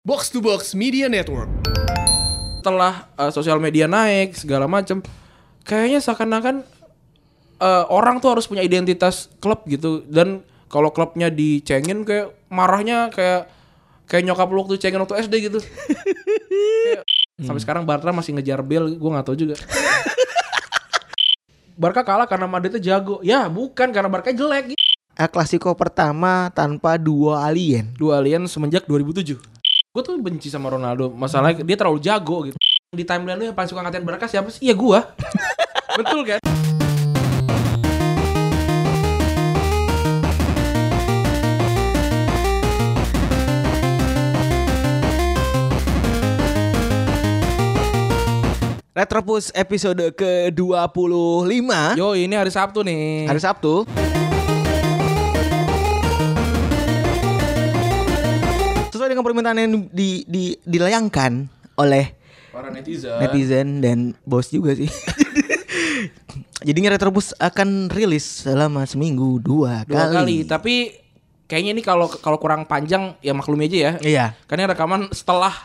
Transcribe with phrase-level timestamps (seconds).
[0.00, 1.52] Box to Box Media Network.
[2.60, 5.04] setelah uh, sosial media naik segala macem.
[5.60, 6.64] Kayaknya seakan-akan
[7.60, 10.00] uh, orang tuh harus punya identitas klub gitu.
[10.08, 10.40] Dan
[10.72, 13.52] kalau klubnya dicengin kayak marahnya kayak
[14.08, 15.60] kayak nyokap lu waktu cengin waktu SD gitu.
[15.60, 17.04] Kayak,
[17.44, 19.60] sampai sekarang Barca masih ngejar Bale gue nggak tahu juga.
[21.76, 23.20] Barca kalah karena Madridnya jago.
[23.20, 24.72] Ya bukan karena Barca jelek.
[24.72, 24.80] Gitu.
[25.12, 27.92] El Clasico pertama tanpa dua alien.
[28.00, 29.59] dua alien semenjak 2007
[29.90, 31.10] gue tuh benci sama Ronaldo.
[31.10, 32.54] Masalahnya dia terlalu jago gitu.
[32.94, 34.70] Di timeline lu yang paling suka ngatain Barca siapa sih?
[34.70, 35.02] Iya gua.
[35.98, 36.38] Betul kan?
[48.90, 53.26] Retropus episode ke-25 Yo ini hari Sabtu nih.
[53.26, 53.90] Hari Sabtu.
[59.10, 62.14] Sesuai dengan permintaan yang di, di, dilayangkan oleh
[62.54, 64.86] para netizen netizen dan bos juga sih.
[66.70, 70.14] Jadinya Retropus akan rilis selama seminggu dua, dua kali.
[70.14, 70.36] kali.
[70.46, 70.74] tapi
[71.50, 74.26] kayaknya ini kalau kalau kurang panjang ya maklumi aja ya Iya.
[74.46, 75.58] karena rekaman setelah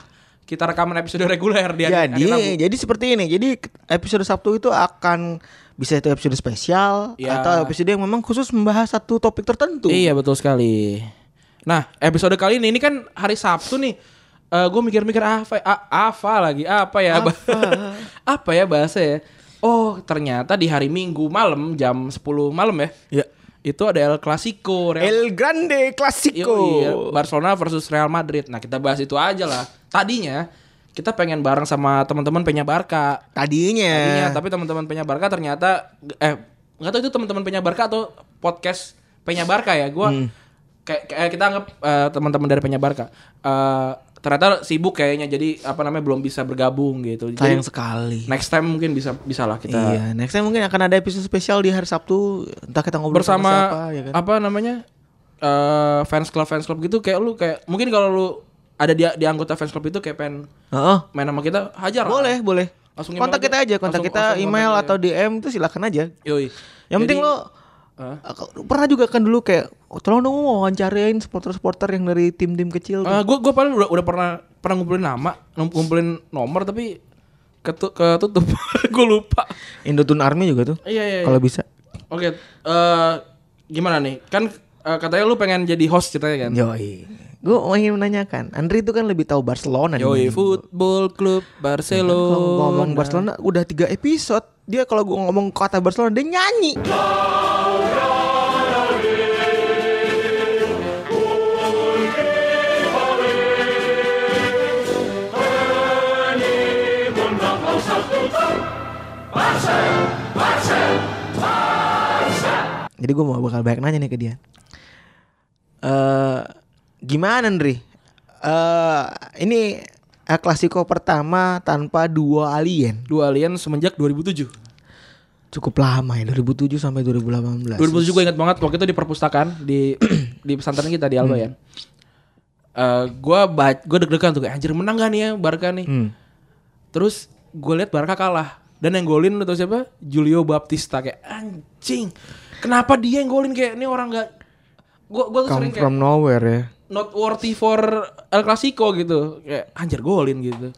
[0.49, 2.49] kita rekaman episode reguler di hari, hari Jadi, Rabu.
[2.65, 3.25] jadi seperti ini.
[3.29, 5.37] Jadi episode Sabtu itu akan
[5.77, 7.45] bisa itu episode spesial Ya.
[7.45, 9.93] atau episode yang memang khusus membahas satu topik tertentu.
[9.93, 11.05] Iya betul sekali.
[11.65, 13.95] Nah episode kali ini ini kan hari Sabtu nih.
[14.45, 17.31] gue mikir-mikir apa, a- apa lagi apa ya Apa?
[18.39, 19.17] apa ya bahasa ya.
[19.59, 22.89] Oh ternyata di hari Minggu malam jam 10 malam ya.
[23.11, 23.25] Ya.
[23.59, 24.93] Itu ada El Clasico.
[24.93, 26.37] Real- El Grande Clasico.
[26.39, 28.45] Yoi, Barcelona versus Real Madrid.
[28.45, 29.65] Nah kita bahas itu aja lah.
[29.89, 30.47] Tadinya
[30.93, 33.25] kita pengen bareng sama teman-teman Penya Barca.
[33.33, 33.91] Tadinya.
[33.91, 36.39] Tadinya, tapi teman-teman Penya Barca ternyata eh
[36.77, 39.89] nggak tahu itu teman-teman Penya Barca atau podcast Penya Barca ya.
[39.89, 40.29] Gua Hmm.
[40.85, 43.09] Kayak, kayak kita anggap eh, teman-teman dari Penya Barca.
[43.41, 47.29] Eh, ternyata sibuk kayaknya jadi apa namanya belum bisa bergabung gitu.
[47.31, 48.19] Sayang Jadi, sekali.
[48.25, 51.61] next time mungkin bisa bisa lah kita Iya, next time mungkin akan ada episode spesial
[51.61, 52.45] di hari Sabtu.
[52.63, 54.13] Entah kita ngobrol bersama sama siapa ya kan.
[54.15, 54.75] apa namanya
[55.35, 58.27] eh fans club fans club gitu kayak lu kayak mungkin kalau lu
[58.75, 60.97] ada di, di anggota fans club itu kayak pengen Heeh.
[61.11, 62.11] main sama kita hajar lah.
[62.11, 62.67] Boleh, boleh.
[62.95, 66.03] Langsung kontak kita aja, kontak Langsung- kita langsung email kontak atau DM itu silakan aja.
[66.23, 66.47] Yoi.
[66.87, 67.35] Yang penting Jadi- lo
[67.95, 68.19] Hah?
[68.19, 72.67] uh, pernah juga kan dulu kayak oh, tolong dong mau wawancarain supporter-supporter yang dari tim-tim
[72.67, 73.07] kecil.
[73.07, 73.11] tuh.
[73.11, 74.29] Eh, gue gue paling udah udah pernah
[74.59, 76.99] pernah ngumpulin nama, ngum- ngumpulin nomor tapi
[77.63, 78.43] ketu ketutup.
[78.95, 79.47] gue lupa.
[79.87, 80.77] Indotune Army juga tuh.
[80.83, 81.17] Iya iya.
[81.21, 81.25] iya.
[81.25, 81.63] Kalau bisa.
[82.11, 82.35] Oke,
[82.67, 83.13] eh
[83.71, 84.19] gimana nih?
[84.27, 84.51] Kan
[84.83, 86.51] eh, katanya lu pengen jadi host ceritanya kan?
[86.51, 87.24] Yoi.
[87.45, 90.01] Gue ingin menanyakan, Andri itu kan lebih tahu Barcelona.
[90.01, 90.33] Yoi, nih.
[90.33, 92.09] Football Club Barcelona.
[92.09, 94.41] Kalau ngomong Barcelona udah tiga episode.
[94.65, 96.73] Dia kalau gue ngomong kata Barcelona dia nyanyi.
[112.97, 114.33] Jadi gue mau bakal banyak nanya nih ke dia.
[115.85, 116.64] Eh
[117.01, 117.79] gimana Andri?
[118.45, 119.03] Eh
[119.41, 119.81] ini
[120.25, 123.05] El Clasico pertama tanpa dua alien.
[123.05, 124.49] Dua alien semenjak 2007.
[125.53, 127.77] Cukup lama ya 2007 sampai 2018.
[127.79, 129.95] 2007 gue ingat banget waktu itu di perpustakaan di
[130.47, 131.49] di pesantren kita di Alba ya.
[132.75, 133.39] Eh gue
[133.85, 135.85] gue deg-degan tuh kayak anjir menang gak nih ya Barca nih.
[135.85, 136.09] Hmm.
[136.89, 139.87] Terus gue lihat Barca kalah dan yang golin lu tau siapa?
[140.01, 142.11] Julio Baptista kayak anjing.
[142.59, 144.29] Kenapa dia yang golin kayak ini orang nggak
[145.05, 146.61] gue gue tuh Come sering kayak from nowhere ya.
[146.87, 147.79] Not worthy for
[148.29, 149.39] El Clasico gitu.
[149.41, 150.69] Kayak anjir golin gitu.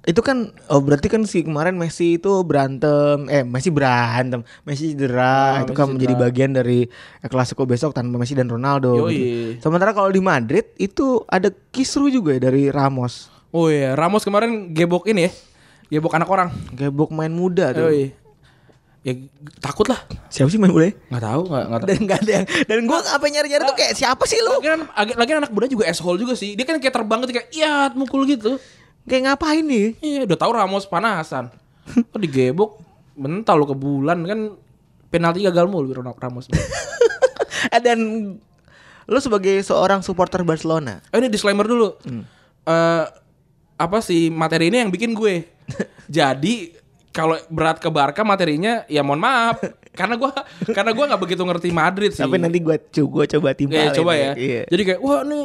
[0.00, 5.60] Itu kan oh berarti kan si kemarin Messi itu berantem eh Messi berantem Messi cedera
[5.60, 6.24] Ah, itu Messi kan menjadi cedera.
[6.24, 6.78] bagian dari
[7.20, 9.04] El Clasico besok tanpa Messi dan Ronaldo.
[9.04, 9.12] Yoi.
[9.12, 9.68] gitu.
[9.68, 13.28] Sementara kalau di Madrid itu ada kisru juga ya dari Ramos.
[13.52, 15.32] Oh iya, Ramos kemarin gebok ini ya.
[15.90, 16.48] Gebok anak orang.
[16.72, 17.92] Gebok main muda tuh.
[17.92, 18.16] Yoi.
[19.00, 19.16] Ya
[19.64, 19.96] takut lah.
[20.28, 20.92] Siapa sih main muda?
[20.92, 21.80] Nggak tahu, nggak nggak.
[21.88, 24.60] Dan nggak ada yang dan gue apa nyari-nyari tuh kayak siapa sih lu?
[24.60, 26.52] Lagi lagi anak muda juga asshole juga sih.
[26.52, 28.60] Dia kan kayak terbang gitu kayak iya mukul gitu.
[29.08, 29.96] Kayak ngapain nih?
[30.04, 31.48] Iya, udah tahu Ramos panasan.
[32.12, 32.76] Kok digebok
[33.16, 34.52] mental lo ke bulan kan
[35.08, 36.48] penalti gagal mulu Ramos.
[37.60, 38.00] Eh, dan
[39.04, 41.04] lu sebagai seorang supporter Barcelona.
[41.12, 41.92] oh, ini disclaimer dulu.
[42.64, 43.04] Eh
[43.80, 45.44] apa sih materi ini yang bikin gue.
[46.08, 46.79] Jadi
[47.10, 49.58] kalau berat ke Barca materinya ya mohon maaf
[49.90, 50.30] karena gua
[50.70, 52.22] karena gua nggak begitu ngerti Madrid sih.
[52.22, 53.90] Tapi nanti gua cu gua coba timpalin.
[53.90, 54.32] Ya, coba ya.
[54.38, 54.62] Iya.
[54.70, 55.42] Jadi kayak wah nih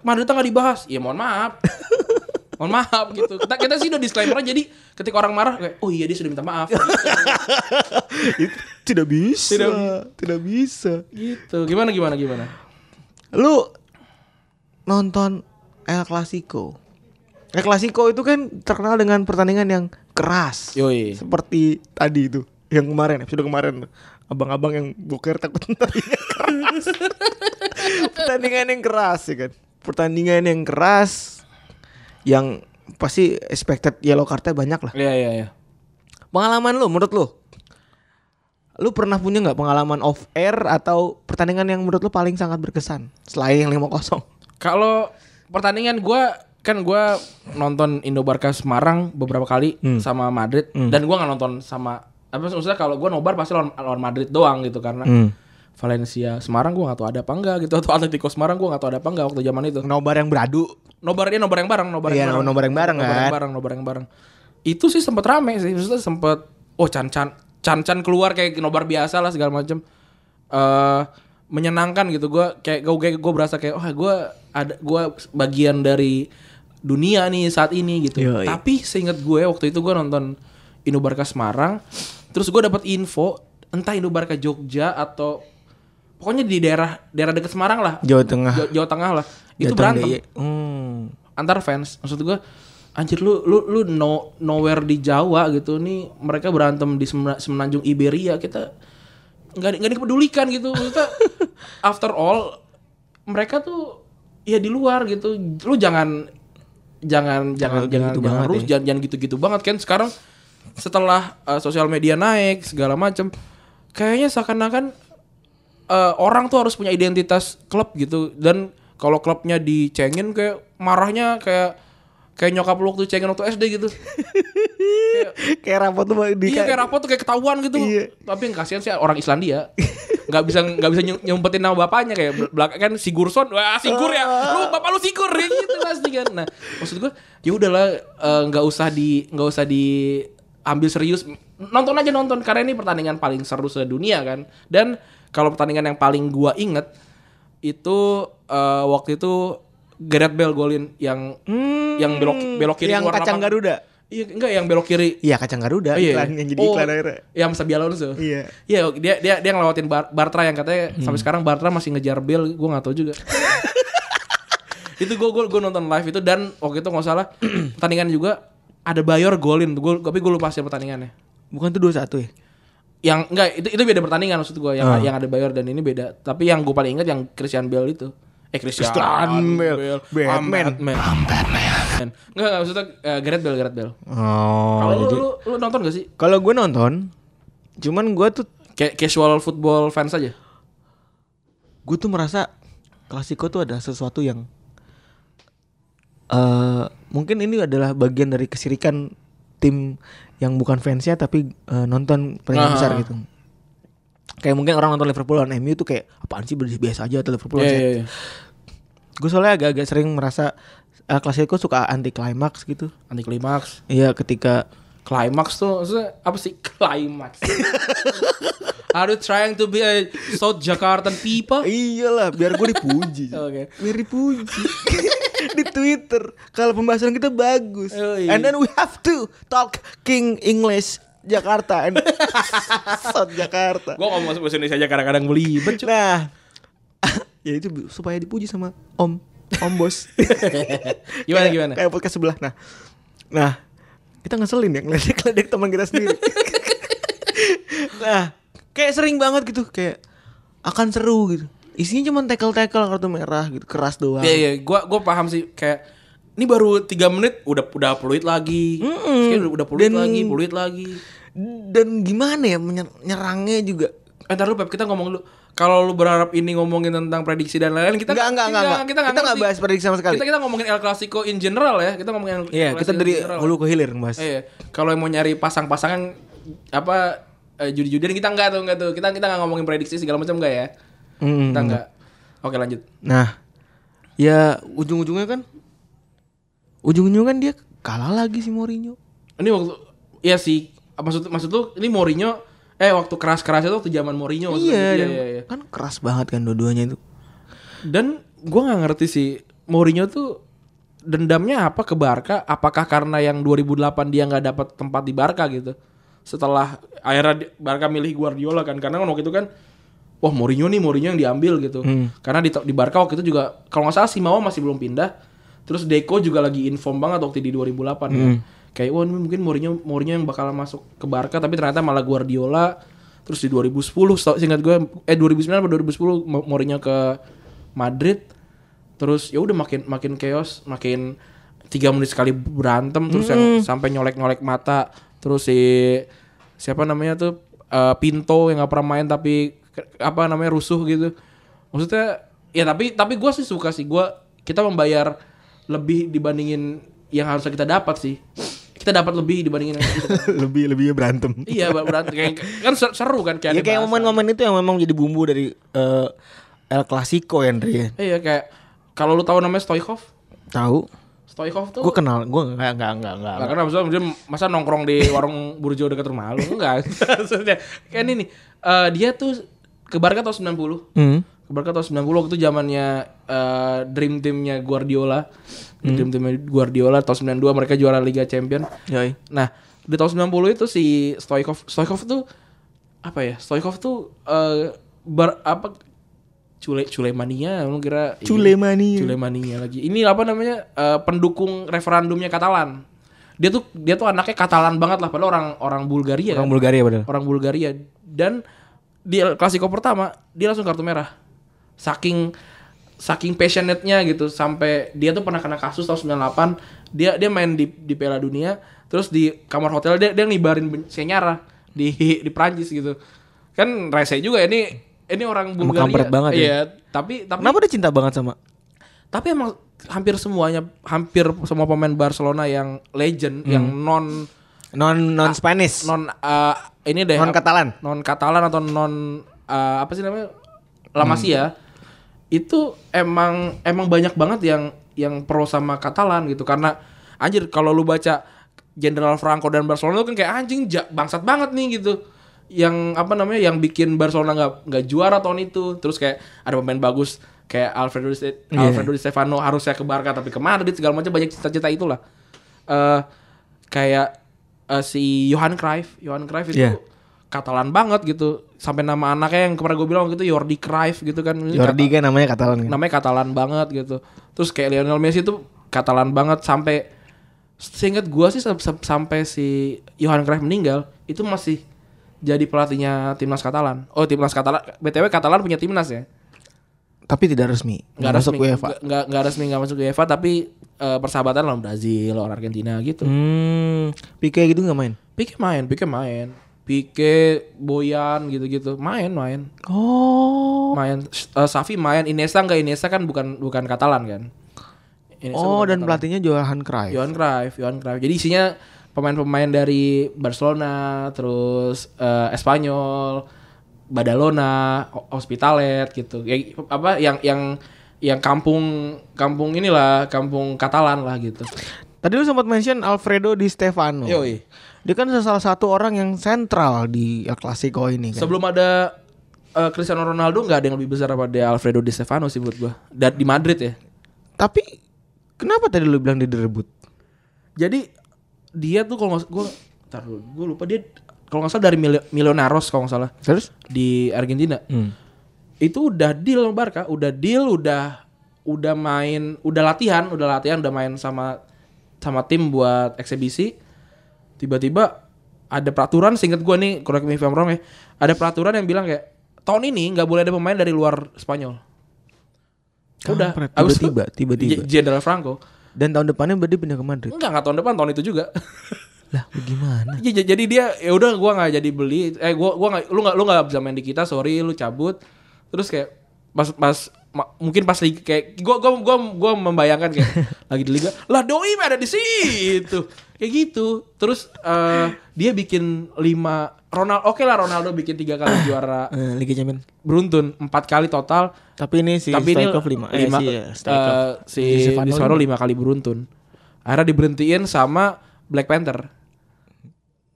[0.00, 0.80] Madrid nggak dibahas.
[0.88, 1.60] Ya mohon maaf.
[2.58, 3.36] mohon maaf gitu.
[3.36, 4.64] Kita kita sih udah disclaimer jadi
[4.96, 6.72] ketika orang marah kayak oh iya dia sudah minta maaf.
[8.42, 8.56] Itu
[8.88, 9.52] tidak bisa.
[9.52, 9.72] Tidak
[10.16, 10.94] Tidak, bisa.
[11.12, 11.68] gitu.
[11.68, 12.48] Gimana gimana gimana?
[13.36, 13.68] Lu
[14.88, 15.44] nonton
[15.84, 16.81] El Clasico
[17.52, 19.84] El Clasico itu kan terkenal dengan pertandingan yang
[20.16, 20.72] keras.
[20.72, 21.12] Yoi.
[21.12, 22.40] Seperti tadi itu
[22.72, 23.84] yang kemarin episode kemarin
[24.32, 26.84] abang-abang yang boker takut pertandingan keras.
[28.16, 29.50] pertandingan yang keras ya kan.
[29.84, 31.44] Pertandingan yang keras
[32.24, 32.64] yang
[32.96, 34.92] pasti expected yellow cardnya banyak lah.
[34.96, 35.46] Iya iya iya.
[36.32, 37.26] Pengalaman lu menurut lu?
[38.80, 43.12] Lu pernah punya nggak pengalaman off air atau pertandingan yang menurut lu paling sangat berkesan
[43.28, 44.24] selain yang 5-0?
[44.56, 45.12] Kalau
[45.52, 46.32] pertandingan gua
[46.62, 47.18] kan gua
[47.52, 51.98] nonton Indo Barca Semarang beberapa kali sama Madrid dan gua nggak nonton sama
[52.28, 55.28] apa maksudnya kalau gua nobar pasti lawan, lawan Madrid doang gitu karena Hmm.
[55.74, 58.90] Valencia Semarang gua nggak tahu ada apa enggak gitu atau Atletico Semarang gua nggak tahu
[58.90, 59.80] ada apa enggak waktu zaman itu.
[59.82, 60.62] Nobar yang beradu.
[60.98, 62.46] Nobar dia nobar yang bareng, nobar Iya, yang bareng.
[62.46, 64.04] nobar yang bareng, nobar yang bareng, nobar yang bareng.
[64.62, 69.28] Itu sih sempet rame sih, maksudnya sempet oh can-can can-can keluar kayak nobar biasa lah
[69.28, 69.82] segala macam.
[70.48, 71.02] eh
[71.48, 74.14] menyenangkan gitu gua kayak gue gue berasa kayak oh gue
[74.52, 76.28] ada gua bagian dari
[76.82, 78.20] dunia nih saat ini gitu.
[78.20, 78.46] Yoi.
[78.50, 80.34] Tapi seingat gue waktu itu gue nonton
[80.82, 81.78] Indo Barca Semarang,
[82.34, 83.38] terus gue dapat info
[83.70, 85.46] entah Indo Barca Jogja atau
[86.18, 88.54] pokoknya di daerah daerah dekat Semarang lah, Jawa Tengah.
[88.58, 89.26] Jawa, Jawa Tengah lah.
[89.56, 90.20] Itu berantem Daya.
[90.34, 91.14] Hmm.
[91.38, 92.02] antar fans.
[92.02, 92.36] Maksud gue
[92.92, 97.80] anjir lu lu lu no, nowhere di Jawa gitu nih mereka berantem di semena- semenanjung
[97.88, 98.76] Iberia kita
[99.56, 101.08] nggak nggak dipedulikan gitu maksudnya
[101.88, 102.60] after all
[103.24, 104.04] mereka tuh
[104.44, 106.28] ya di luar gitu lu jangan
[107.02, 108.68] jangan jangan gitu jangan jangan banget harus ya.
[108.70, 110.10] jangan jangan gitu-gitu banget kan sekarang
[110.78, 113.28] setelah uh, sosial media naik segala macam
[113.92, 114.94] kayaknya seakan-akan
[115.90, 121.74] uh, orang tuh harus punya identitas klub gitu dan kalau klubnya dicengin kayak marahnya kayak
[122.38, 123.88] kayak nyokap lu waktu cengin waktu SD gitu.
[125.66, 127.78] kayak rapot tuh iya kayak rapot tuh kayak ketahuan gitu.
[127.82, 128.14] Iya.
[128.22, 129.74] Tapi yang kasihan sih orang Islandia.
[130.32, 134.08] nggak bisa nggak bisa ny- nyumpetin nama bapaknya kayak bel- belakang kan Sigurdsson wah Sigur
[134.08, 134.24] ya.
[134.24, 135.28] Lu bapak lu Sigur.
[135.28, 136.26] Ya gitu pasti kan.
[136.32, 136.46] Nah
[136.80, 137.12] maksud gue
[137.44, 141.28] ya udahlah eh, nggak usah di nggak usah diambil serius.
[141.60, 144.48] Nonton aja nonton karena ini pertandingan paling seru sedunia kan.
[144.72, 144.96] Dan
[145.28, 146.88] kalau pertandingan yang paling gua inget
[147.60, 149.60] itu eh, waktu itu
[150.02, 151.36] Gareth Bale golin yang
[152.00, 153.52] yang belok belok kiri yang keluar kacang lapangan.
[153.52, 153.76] Garuda.
[154.12, 155.16] Iya, enggak yang belok kiri.
[155.18, 156.12] Iya kacang Garuda Oh, iya.
[156.12, 157.16] iklan yang jadi Oh, iklan akhirnya.
[157.32, 158.08] Yang Sabi Alonso.
[158.14, 158.40] Iya.
[158.66, 162.52] Iya, dia dia dia ngelewatin Bar- Bartra yang katanya sampai sekarang Bartra masih ngejar Bale,
[162.52, 163.16] gua nggak tahu juga.
[165.00, 167.26] itu gue gue nonton live itu dan waktu itu nggak salah
[167.74, 171.10] pertandingan juga ada Bayor golin, gua, tapi gue lupa sih pertandingannya.
[171.48, 172.28] Bukan tuh 21 ya?
[173.02, 175.00] Yang enggak itu itu beda pertandingan maksud gue yang Ah.
[175.00, 176.14] yang ada Bayor dan ini beda.
[176.16, 178.12] Tapi yang gue paling ingat yang Christian Bale itu.
[178.52, 180.04] Eh Christian, Christian Bale.
[180.12, 180.66] Batman.
[180.92, 181.81] I'm Batman.
[182.10, 183.92] Enggak, enggak maksudnya eh, Gareth Bale, Gareth Bale.
[184.04, 186.04] Oh, Kalau lu, jadi lu, lu nonton gak sih?
[186.12, 186.92] kalau gue nonton,
[187.76, 190.32] cuman gue tuh Kayak casual football fans aja.
[191.82, 192.48] gue tuh merasa
[193.06, 194.48] klasiko tuh adalah sesuatu yang
[196.28, 199.12] eh mungkin ini adalah bagian dari kesirikan
[199.58, 200.00] tim
[200.38, 202.74] yang bukan fansnya tapi eh, nonton pertandingan Ah.
[202.74, 203.12] besar gitu.
[204.38, 207.60] Kayak mungkin orang nonton Liverpool lawan MU tuh kayak apaan sih biasa aja atau Liverpool
[207.60, 208.04] iya, City?" iya.
[209.12, 210.56] Gue soalnya agak-agak sering merasa
[211.12, 212.88] eh, klasiko suka anti klimaks gitu.
[213.12, 213.84] Anti klimaks.
[213.92, 214.64] Iya ketika
[215.02, 217.42] Climax tuh maksudnya apa sih climax?
[218.96, 220.06] Are you trying to be a
[220.38, 221.66] South Jakartan people?
[221.66, 223.34] iyalah biar gue dipuji.
[223.48, 223.72] Oke.
[223.82, 224.62] Biar dipuji
[225.58, 227.90] di Twitter kalau pembahasan kita bagus.
[227.90, 228.30] Yoi.
[228.30, 231.98] And then we have to talk King English Jakarta and
[233.10, 233.98] South Jakarta.
[233.98, 235.86] Gua ngomong bahasa Indonesia aja kadang-kadang belibet cuy.
[235.90, 236.30] Nah,
[237.42, 239.18] ya itu supaya dipuji sama Om,
[239.58, 240.06] Om Bos.
[241.28, 241.72] Gimana Kayak- gimana?
[241.76, 242.36] Kayak podcast sebelah.
[242.38, 242.52] Nah,
[243.28, 243.52] nah
[244.22, 246.16] kita ngeselin ya ngeledek-ledek teman kita sendiri.
[248.02, 248.32] nah,
[248.72, 249.98] kayak sering banget gitu kayak
[250.62, 251.46] akan seru gitu.
[251.74, 254.22] Isinya cuma tackle-tackle kartu merah gitu, keras doang.
[254.22, 255.88] Iya iya, gua gua paham sih kayak
[256.32, 258.78] ini baru 3 menit udah udah peluit lagi.
[258.80, 260.86] Terus udah, udah peluit Dan- lagi, peluit lagi.
[261.72, 263.88] Dan gimana ya menyer- nyerangnya juga
[264.22, 265.20] Eh, ntar lu Pep, kita ngomong dulu.
[265.52, 268.80] Kalau lu berharap ini ngomongin tentang prediksi dan lain-lain, kita Enggak, enggak, enggak, enggak.
[268.80, 269.44] Kita nggak Kita nggak ngerti.
[269.44, 270.16] bahas prediksi sama sekali.
[270.16, 271.92] Kita kita ngomongin El Clasico in general ya.
[271.92, 274.16] Kita ngomongin El Iya, kita Clasico dari hulu ke hilir Mas.
[274.16, 276.16] Iya, kalau mau nyari pasang-pasangan
[276.70, 276.96] apa
[277.60, 278.90] eh, judi-judian kita enggak tuh enggak tuh.
[278.96, 280.66] Kita kita enggak ngomongin prediksi segala macam enggak ya.
[281.20, 281.84] Mm, Kita enggak.
[282.40, 282.80] Oke, lanjut.
[283.04, 283.36] Nah,
[284.16, 285.40] ya ujung-ujungnya kan
[286.80, 288.96] ujung-ujungnya kan dia kalah lagi si Mourinho.
[289.36, 289.72] Ini waktu
[290.24, 290.72] iya sih.
[290.96, 292.40] Maksud maksud lu ini Mourinho
[292.80, 294.56] eh waktu keras-kerasnya tuh waktu zaman Mourinho.
[294.56, 295.42] Iya, iya, dan iya, iya.
[295.44, 296.96] kan keras banget kan dua-duanya itu.
[297.84, 299.28] Dan gua nggak ngerti sih
[299.68, 300.42] Mourinho tuh
[301.02, 302.46] dendamnya apa ke Barca?
[302.46, 305.74] Apakah karena yang 2008 dia nggak dapat tempat di Barca gitu?
[306.22, 309.50] Setelah akhirnya Barca milih Guardiola kan karena kan waktu itu kan
[310.22, 311.82] wah Mourinho nih Mourinho yang diambil gitu.
[312.22, 315.10] Karena di, di Barca waktu itu juga kalau nggak salah Simao masih belum pindah.
[315.62, 318.30] Terus Deco juga lagi inform banget waktu di 2008 kan.
[318.72, 322.80] Kayak wah mungkin Mourinho Mourinho yang bakal masuk ke Barca tapi ternyata malah Guardiola.
[323.22, 324.74] Terus di 2010 setau- seingat gue
[325.04, 327.20] eh 2009 atau 2010 Mo- Mourinho ke
[327.72, 328.24] Madrid.
[328.96, 331.14] Terus ya udah makin makin chaos, makin
[331.68, 334.88] tiga menit sekali berantem terus yang sampai nyolek-nyolek mata.
[335.18, 335.58] Terus si
[336.56, 337.32] siapa namanya tuh
[337.66, 339.56] eh, Pinto yang nggak pernah main tapi
[339.98, 341.12] apa namanya rusuh gitu.
[341.70, 344.04] Maksudnya ya tapi tapi gue sih suka sih gue
[344.42, 345.16] kita membayar
[345.66, 348.16] lebih dibandingin yang harusnya kita dapat sih.
[348.82, 350.10] Kita dapat lebih dibandingin yang kita
[350.42, 351.30] lebih lebih berantem.
[351.42, 354.90] Iya berarti kayak kan ser- seru kan kayak Ya kayak momen-momen itu yang memang jadi
[354.90, 356.08] bumbu dari eh,
[356.66, 357.86] El Clasico ya Andre ya.
[357.94, 358.44] Iya kayak
[358.92, 360.02] kalau lu tahu namanya Stoichkov,
[360.50, 360.84] Tahu?
[361.24, 363.34] Stoichkov tuh Gue kenal, gue enggak enggak enggak enggak.
[363.34, 366.84] Gak kenapa maksudnya dia masa nongkrong di warung burjo dekat rumah lu enggak.
[367.22, 368.26] Maksudnya kayak ini nih.
[368.60, 369.40] eh, dia tuh
[369.84, 370.92] ke Barca tahun 90.
[370.92, 371.18] Hmm.
[371.52, 372.86] Barca tahun 90 waktu itu zamannya
[373.28, 375.28] eh, dream teamnya Guardiola.
[375.84, 378.64] Dream teamnya Guardiola tahun 92 mereka juara Liga Champion.
[378.88, 379.12] Yoi.
[379.28, 380.84] Nah, di tahun 90 itu si
[381.18, 382.22] Stoichkov Stoichkov tuh
[383.02, 383.34] apa ya?
[383.36, 385.74] Stoichkov tuh eh ber, apa
[386.62, 389.02] Cule Culemania lu kira Culemania.
[389.02, 389.82] Culemania lagi.
[389.82, 390.70] Ini apa namanya?
[390.72, 392.86] eh, pendukung referendumnya Katalan.
[393.34, 396.52] Dia tuh dia tuh anaknya Katalan banget lah padahal orang orang Bulgaria Orang kan.
[396.54, 397.04] Bulgaria padahal.
[397.10, 397.68] orang Bulgaria
[398.06, 398.46] dan
[399.02, 401.18] di klasiko pertama dia langsung kartu merah.
[401.74, 402.32] Saking
[402.94, 407.66] saking passionate-nya gitu sampai dia tuh pernah kena kasus tahun 98 dia dia main di
[407.66, 411.90] di Piala Dunia terus di kamar hotel dia dia ngibarin senyara di
[412.22, 412.94] di Prancis gitu.
[413.52, 414.70] Kan rese juga ini
[415.08, 415.82] ini orang Bulgaria.
[415.82, 416.38] kampret banget ya.
[416.38, 418.34] Iya, tapi tapi Kenapa dia cinta banget sama?
[419.08, 419.52] tapi emang
[419.92, 424.24] hampir semuanya hampir semua pemain Barcelona yang legend yang non
[424.72, 425.84] Non non Spanish.
[425.84, 426.56] non eh,
[426.88, 427.76] ini deh Non Katalan.
[427.80, 430.32] non Katalan atau non eh, apa sih namanya
[430.92, 431.42] La Masia
[432.28, 436.42] itu emang emang banyak banget yang yang pro sama Katalan gitu.
[436.42, 436.76] Karena
[437.16, 438.24] anjir kalau lu baca
[438.72, 442.00] Jenderal Franco dan Barcelona itu kan kayak anjing ja- bangsat banget nih gitu.
[442.48, 445.76] Yang apa namanya yang bikin Barcelona nggak nggak juara tahun itu.
[445.76, 450.12] Terus kayak ada pemain bagus kayak Alfredo Di, Ste- Alfredo Di Stefano harusnya ke Barca
[450.12, 452.00] tapi ke Madrid segala macam banyak cita-cita itulah.
[452.64, 453.00] Eh
[453.68, 454.20] kayak
[454.68, 455.96] eh, si Johan Cruyff.
[455.98, 456.76] Johan Cruyff itu Iya.
[457.32, 461.32] Katalan banget gitu sampai nama anaknya yang kemarin gue bilang gitu Jordi Cruyff gitu kan
[461.40, 462.68] Jordi kan namanya Katalan kan.
[462.68, 463.96] namanya Katalan banget gitu.
[464.30, 466.92] Terus kayak Lionel Messi itu Katalan banget sampai
[467.56, 469.46] seingat gua sih sam- sam- sampai si
[469.96, 471.64] Johan Cruyff meninggal itu masih
[472.18, 473.88] jadi pelatihnya timnas Katalan.
[473.90, 474.60] Oh, timnas Katalan.
[474.76, 476.04] BTW Katalan punya timnas ya.
[477.02, 477.82] Tapi tidak resmi.
[477.94, 478.66] Nggak masuk resmi, UEFA.
[478.78, 480.32] nggak- nggak resmi nggak masuk UEFA tapi
[480.76, 483.02] eh, persahabatan lawan Brazil, lawan Argentina gitu.
[483.02, 483.90] Hmm.
[484.18, 484.92] Pique gitu nggak main?
[485.14, 486.34] Pique main, Pique main.
[486.62, 488.78] Pique, Boyan gitu-gitu.
[488.78, 489.50] Main, main.
[489.66, 490.72] Oh.
[490.72, 494.22] Main Eh, Safi main, Iniesta enggak Iniesta kan bukan bukan Katalan kan.
[495.18, 495.86] Iniesta Oh dan Katalan.
[495.86, 496.92] pelatihnya Johan Cruyff.
[496.92, 497.98] Johan Cruyff, Johan Cruyff.
[497.98, 498.44] Jadi isinya
[498.92, 500.72] pemain-pemain dari Barcelona,
[501.10, 503.26] terus eh, Espanyol,
[503.88, 504.52] Badalona,
[504.88, 506.22] Ho- Hospitalet gitu.
[506.22, 506.38] Ya,
[506.68, 507.40] apa yang yang
[507.98, 508.62] yang kampung
[509.12, 511.42] kampung inilah, kampung Katalan lah gitu.
[511.98, 514.06] Tadi lu sempat mention Alfredo Di Stefano.
[514.06, 514.42] Yoi.
[514.82, 518.26] Dia kan salah satu orang yang sentral di El Clasico ini kan.
[518.26, 518.98] Sebelum ada
[519.54, 522.72] eh, Cristiano Ronaldo nggak ada yang lebih besar daripada Alfredo Di Stefano sih buat gua.
[522.90, 523.72] Dan di Madrid ya.
[524.34, 524.62] Tapi
[525.38, 526.66] kenapa tadi lu bilang dia direbut?
[527.54, 527.86] Jadi
[528.50, 529.44] dia tuh kalau nggak gue,
[529.86, 530.82] tar dulu, gue lupa dia
[531.30, 533.54] kalau nggak salah dari Mil- Millonarios kalau nggak salah Terus?
[533.70, 534.58] di Argentina.
[535.62, 538.02] Itu udah deal sama Barca, udah deal, udah
[538.42, 541.38] udah main, udah latihan, udah latihan, udah main sama
[542.02, 543.54] sama tim buat eksebisi.
[544.42, 545.06] Tiba-tiba
[545.46, 547.62] ada peraturan, singkat gue nih, correct me if I'm wrong ya,
[548.02, 549.14] ada peraturan yang bilang kayak
[549.46, 551.62] tahun ini nggak boleh ada pemain dari luar Spanyol.
[553.06, 554.62] Udah, Kampret, abis itu tiba-tiba, tiba-tiba.
[554.66, 555.38] Jenderal Franco.
[555.72, 557.10] Dan tahun depannya berarti pindah ke Madrid.
[557.14, 558.24] Enggak, enggak tahun depan, tahun itu juga.
[559.14, 560.00] Lah, bagaimana?
[560.00, 562.16] Ya, jadi dia ya udah gua nggak jadi beli.
[562.16, 565.04] Eh gua gua nggak lu nggak lu nggak bisa main di kita, sorry lu cabut.
[565.52, 565.92] Terus kayak
[566.32, 566.76] pas pas
[567.12, 570.10] ma- mungkin pas liga kayak gua gua gua gua membayangkan kayak
[570.50, 572.88] lagi di liga, lah doi mah ada di situ.
[573.22, 573.86] Kayak gitu.
[573.94, 579.30] Terus eh, dia bikin lima Ronaldo oke lah Ronaldo bikin tiga kali juara Eh, Liga
[579.32, 579.62] Champions.
[579.80, 582.90] beruntun empat kali total Tapi ini si tapi ini lima.
[582.90, 583.46] Eh, lima si, eh,
[584.24, 585.36] si Di Stefano Di Stefano lima.
[585.36, 586.02] kali beruntun
[586.62, 588.88] akhirnya diberhentiin sama Black Panther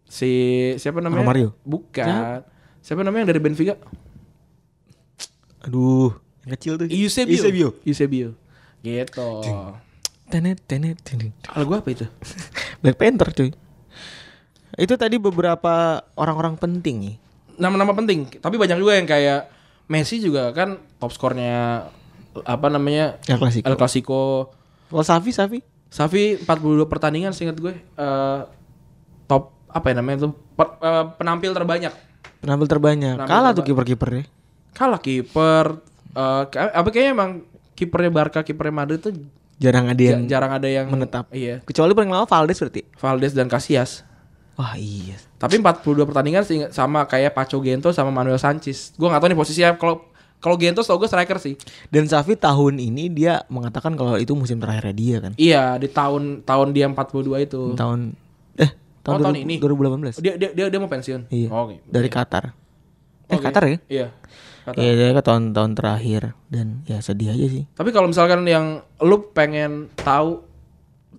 [0.02, 0.30] si
[0.74, 1.48] siapa namanya Romario?
[1.60, 2.40] bukan
[2.80, 3.74] siapa namanya yang dari Benfica
[5.60, 6.86] Aduh, yang kecil tuh.
[6.86, 7.68] Eusebio Eusebio.
[7.82, 8.28] Eusebio
[8.80, 9.30] gitu
[10.26, 11.34] Tenet, tenet, tenet.
[11.44, 12.06] kalau gua apa itu
[12.86, 13.50] Black Panther cuy.
[14.76, 15.74] Itu tadi beberapa
[16.14, 17.16] orang-orang penting nih.
[17.56, 19.48] nama-nama penting tapi banyak juga yang kayak
[19.86, 21.88] Messi juga kan top skornya
[22.38, 23.64] apa namanya El Clasico.
[23.64, 24.20] El Clasico
[24.86, 25.58] Kalau Safi, Safi?
[25.88, 26.52] Safi 42
[26.84, 28.40] pertandingan seingat gue eh,
[29.24, 31.94] top apa ya namanya tuh per- eh, penampil terbanyak.
[32.38, 33.14] Penampil terbanyak.
[33.16, 34.24] Penampil Kalah tuh terba- kiper-kipernya.
[34.70, 35.66] Kalah kiper
[36.46, 37.30] kayak- apa kayaknya emang
[37.72, 39.16] kipernya Barca, kipernya Madrid tuh
[39.56, 41.28] Jarang ada ja- yang jarang ada yang menetap.
[41.30, 41.60] Iya.
[41.62, 42.82] Kecuali paling lama Valdes berarti.
[42.92, 44.04] Valdes dan Casillas.
[44.54, 45.16] Wah iya.
[45.36, 48.92] Tapi 42 pertandingan sama kayak Paco Gento sama Manuel Sanchez.
[48.94, 50.04] Gue gak tahu nih posisinya kalau
[50.36, 51.56] kalau Gento tau gue striker sih.
[51.86, 55.32] Dan Safi tahun ini dia mengatakan kalau itu musim terakhirnya dia kan.
[55.34, 57.62] Iya, di tahun tahun dia 42 itu.
[57.74, 58.12] Tahun
[58.54, 58.70] eh
[59.02, 59.54] tahun, Oh, tahun 2000 ini?
[59.58, 60.20] 2018.
[60.20, 61.28] Dia dia dia, dia mau pensiun.
[61.28, 61.48] Iya.
[61.48, 61.76] Oh, oke.
[61.82, 62.44] Dari Qatar.
[63.26, 63.42] Eh Oke.
[63.42, 63.76] Qatar ya?
[63.88, 64.06] Iya.
[64.66, 64.82] Qatar.
[64.82, 67.64] Iya, dia ke tahun-tahun terakhir dan ya sedih aja sih.
[67.70, 70.42] Tapi kalau misalkan yang lu pengen tahu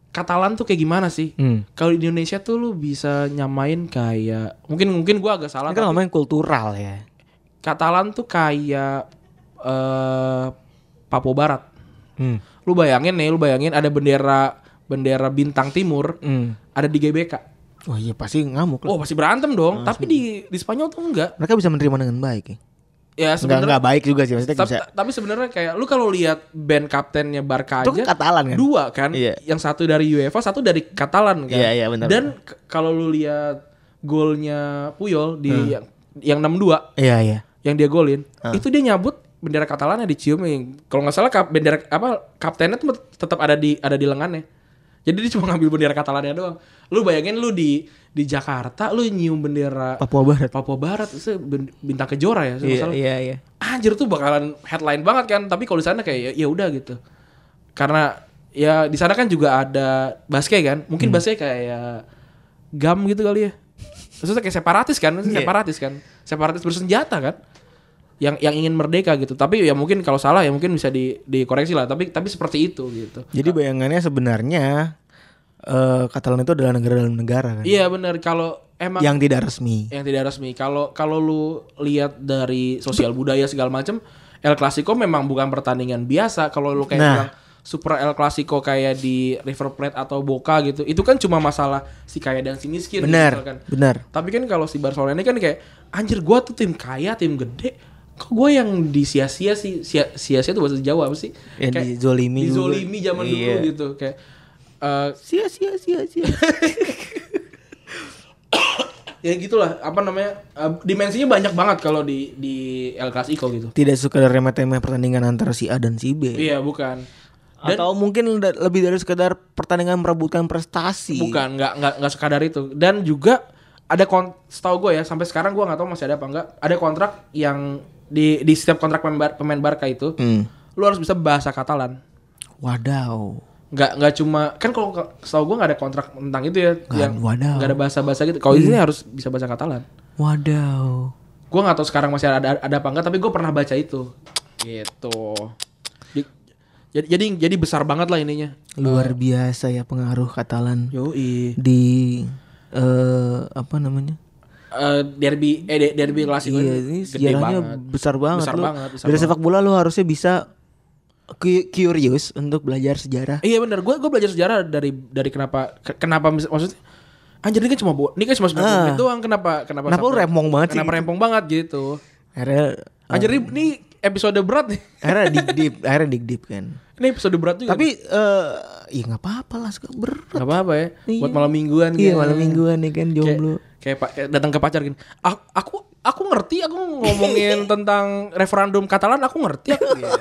[0.08, 1.38] Katalan tuh kayak gimana sih?
[1.38, 1.62] Hmm.
[1.78, 5.86] Kalau di Indonesia tuh lu bisa nyamain kayak mungkin mungkin gua agak salah Ini kan
[5.86, 7.06] tapi ngomongin kultural ya.
[7.62, 9.14] Katalan tuh kayak
[9.62, 10.46] eh
[11.06, 11.62] Papua Barat.
[12.18, 12.42] Hmm.
[12.66, 14.58] Lu bayangin nih, lu bayangin ada bendera
[14.90, 16.58] bendera bintang timur Hmm.
[16.74, 17.38] ada di GBK.
[17.86, 18.90] Wah iya pasti ngamuk lah.
[18.92, 19.86] Oh, pasti berantem dong.
[19.86, 21.38] Tapi di di Spanyol tuh enggak.
[21.38, 22.58] Mereka bisa menerima dengan baik ya.
[23.18, 24.86] Ya sebenarnya enggak baik juga sih maksudnya tapi, bisa.
[24.94, 28.58] tapi sebenarnya kayak lu kalau lihat band kaptennya Barca Itu aja kan Katalan kan?
[28.58, 29.34] dua kan Iya.
[29.42, 32.38] yang satu dari UEFA satu dari Katalan kan Iya, iya, benar, dan
[32.70, 33.66] kalau lu lihat
[34.00, 35.66] golnya Puyol di Hmm.
[35.68, 35.84] yang
[36.18, 37.40] yang 6-2 Iya iya.
[37.62, 38.54] yang dia golin Ah.
[38.54, 40.42] itu dia nyabut bendera Katalannya dicium
[40.86, 44.46] kalau nggak salah kap, bendera apa kaptennya tuh tetap ada di ada di lengannya
[45.04, 46.56] jadi dia cuma ngambil bendera Katalannya doang
[46.88, 50.50] lu bayangin lu di di Jakarta lu nyium bendera Papua Barat.
[50.50, 51.38] Papua Barat itu
[51.80, 53.36] bintang kejora ya Iya iya iya.
[53.60, 56.96] anjir tuh bakalan headline banget kan tapi kalau di sana kayak ya, ya udah gitu
[57.74, 58.18] karena
[58.50, 60.90] ya di sana kan juga ada basket kan Hmm.
[60.90, 62.10] mungkin basket kayak
[62.72, 63.52] gam gitu kali ya
[64.18, 65.38] maksudnya kayak separatis kan Iya.
[65.38, 65.94] separatis kan
[66.26, 67.36] separatis bersenjata kan
[68.18, 71.72] yang yang ingin merdeka gitu tapi ya mungkin kalau salah ya mungkin bisa di dikoreksi
[71.72, 74.98] lah tapi tapi seperti itu gitu Jadi bayangannya sebenarnya
[75.60, 77.64] eh Katalan itu adalah negara dalam negara kan.
[77.64, 79.78] iya benar kalau emang Yang tidak resmi.
[79.90, 80.54] yang tidak resmi.
[80.54, 81.44] Kalau kalau lu
[81.80, 83.98] lihat dari sosial budaya segala macam,
[84.40, 86.50] El Clasico memang bukan pertandingan biasa.
[86.50, 87.14] Kalau lu kayak Nah.
[87.16, 91.84] bilang Super El Clasico kayak di River Plate atau Boca gitu, itu kan cuma masalah
[92.06, 93.02] si kaya dan si miskin.
[93.02, 93.32] gitu Benar.
[93.36, 93.58] misalkan.
[93.68, 93.96] Benar.
[94.08, 95.58] Tapi kan kalau si Barcelona ini kan kayak
[95.92, 97.76] anjir gua tuh tim kaya, tim gede.
[98.18, 99.82] Kok gue yang disia-sia sih?
[99.82, 101.32] Sia- Sia-sia itu bahasa Jawa apa sih?
[101.56, 102.74] Ya, Kayak dizolimi juga.
[102.74, 103.56] Dizolimi zaman dulu Iya.
[103.64, 104.16] gitu kayak
[104.78, 106.26] eh, Sia sia sia sia.
[109.18, 112.56] ya gitulah apa namanya eh, dimensinya banyak banget kalau di di
[112.94, 113.70] El Clasico gitu.
[113.72, 116.32] tidak suka dari remeh-temeh pertandingan antara si A dan si B.
[116.32, 117.02] Iya bukan.
[117.58, 121.18] Atau mungkin lebih dari sekedar pertandingan merebutkan prestasi.
[121.20, 122.70] Bukan, nggak nggak nggak sekadar itu.
[122.72, 123.50] Dan juga
[123.84, 126.46] ada kon, setahu gue ya sampai sekarang gue nggak tahu masih ada apa enggak.
[126.62, 130.48] Ada kontrak yang di di setiap kontrak pemain, Bar- pemain Barca itu, Hmm.
[130.74, 132.00] lu harus bisa bahasa Katalan.
[132.58, 133.38] Wadaw.
[133.68, 137.60] Nggak nggak cuma kan kalau setahu gue nggak ada kontrak tentang itu ya, yang wadaw.
[137.60, 138.40] nggak ada bahasa bahasa gitu.
[138.40, 139.84] Kalau ini harus bisa bahasa Katalan.
[140.16, 141.12] Wadaw.
[141.48, 144.12] Gue nggak tahu sekarang masih ada ada apa enggak, tapi gue pernah baca itu.
[144.58, 145.20] Gitu.
[146.14, 146.36] Di-
[146.90, 148.56] Jadi jadi jadi besar banget lah ininya.
[148.76, 151.54] Luar biasa ya pengaruh Katalan Yoi.
[151.54, 151.84] di
[152.70, 154.16] eh apa namanya?
[154.70, 158.44] Eh, derby eh de- derby klasik Iya, ini sejarahnya besar banget.
[158.44, 159.24] Besar Lu banget, besar dari banget.
[159.26, 160.32] sepak bola lu harusnya bisa
[161.34, 163.40] cu- curious untuk belajar sejarah.
[163.42, 166.76] Iya benar, gue gue belajar sejarah dari dari kenapa ke- kenapa maksudnya
[167.40, 168.80] anjir ini kan cuma ini kan cuma 90 Ah.
[168.82, 170.98] menit doang kenapa kenapa Kenapa lu rempong banget sih kenapa gitu?
[170.98, 171.84] rempong banget gitu
[172.32, 172.66] Akhirnya
[173.08, 173.66] anjir ini, ini
[174.00, 176.66] episode berat nih akhirnya dig deep, akhirnya dig deep kan.
[176.94, 178.48] ini episode berat juga Tapi eh
[178.90, 180.28] ya nggak apa-apa lah suka berat.
[180.30, 181.20] nggak apa apa ya Iya.
[181.20, 182.18] buat malam mingguan Iya gitu.
[182.18, 183.54] malam mingguan nih kan kayak jomblo.
[183.78, 189.20] kayak, kayak datang ke pacar gini aku aku aku ngerti aku ngomongin tentang referendum Katalan
[189.20, 190.12] aku ngerti aku Gitu.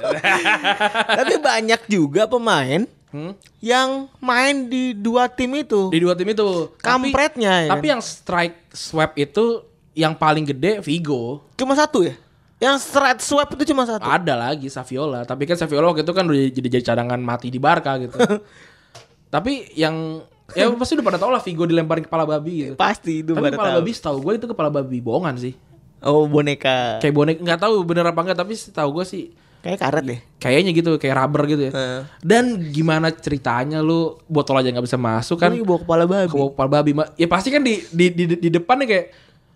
[1.08, 3.32] Tapi banyak juga pemain Hmm?
[3.60, 5.88] yang main di dua tim itu.
[5.88, 7.70] di dua tim itu Tapi- Kampretnya ya.
[7.70, 9.62] tapi yang strike swap itu
[9.94, 12.18] yang paling gede Vigo cuma satu ya.
[12.56, 14.00] Yang straight swap itu cuma satu.
[14.00, 17.60] Ada lagi Saviola, tapi kan Saviola waktu itu kan udah jadi jadi cadangan mati di
[17.60, 18.16] Barca gitu.
[19.34, 22.74] tapi yang ya pasti udah pada tau lah Vigo dilemparin kepala babi gitu.
[22.78, 23.78] Pasti itu Tapi pada kepala tahu.
[23.82, 25.52] babi setahu gue itu kepala babi bohongan sih.
[26.00, 27.02] Oh boneka.
[27.02, 29.24] Kayak bonek nggak tahu bener apa enggak tapi setahu gue sih
[29.60, 30.20] Kayak karet deh.
[30.38, 31.72] kayaknya gitu kayak rubber gitu ya.
[31.74, 32.00] Heeh.
[32.22, 35.50] Dan gimana ceritanya lu botol aja nggak bisa masuk kan?
[35.50, 36.30] Kan bawa kepala babi.
[36.30, 36.90] Bawa kepala babi.
[37.18, 39.06] Ya pasti kan di di di, di depan nih kayak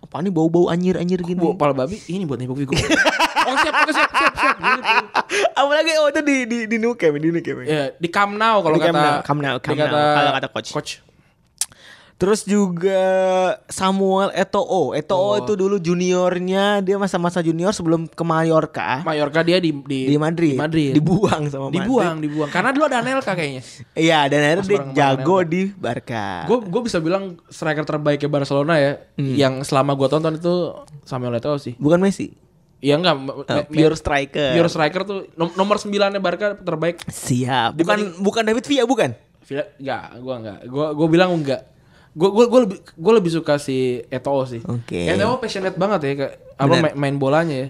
[0.01, 1.39] Apa nih bau-bau anjir-anjir gini.
[1.39, 2.73] bawa kepala babi ini buat nembok Vigo.
[3.49, 4.57] oh siap, oke siap, siap, siap.
[4.57, 4.93] Gitu.
[5.55, 7.63] Apalagi oh itu di di di Nukem, di Nukem.
[7.69, 11.05] Ya, di Camp Nou kalau kata Camp Nou, kalau kata coach.
[12.21, 13.01] Terus juga
[13.67, 14.93] Samuel Eto'o.
[14.93, 15.35] Eto'o Oh.
[15.35, 19.01] itu dulu juniornya dia masa-masa junior sebelum ke Mallorca.
[19.01, 20.53] Mallorca dia di di, di Madrid.
[20.53, 20.93] Di Madrid.
[20.93, 22.51] Dibuang sama dibuang, dibuang.
[22.51, 23.65] Karena dulu ada Anelka kayaknya.
[23.65, 23.97] Madrid.
[23.97, 25.49] Iya, dan akhirnya Pas dia jago Anelka.
[25.49, 26.25] di Barca.
[26.45, 29.35] Gue gue bisa bilang striker terbaiknya Barcelona ya, Hmm.
[29.35, 30.55] yang selama gue tonton itu
[31.03, 31.73] Samuel Eto'o sih.
[31.75, 32.37] Bukan Messi.
[32.79, 34.53] Iya enggak, Uh, me- pure striker.
[34.53, 37.01] pure striker tuh nom- nomor 9 Barca terbaik.
[37.03, 37.77] Siap.
[37.77, 39.17] Bukan bukan David Villa bukan?
[39.41, 40.59] Villa enggak, gua enggak.
[40.67, 41.65] Gua gua bilang enggak.
[42.11, 44.59] Gua gua gua lebih gua lebih suka si Eto'o sih.
[44.63, 45.07] Oke.
[45.07, 47.69] Eto'o passionate banget ya kayak apa main, main bolanya ya.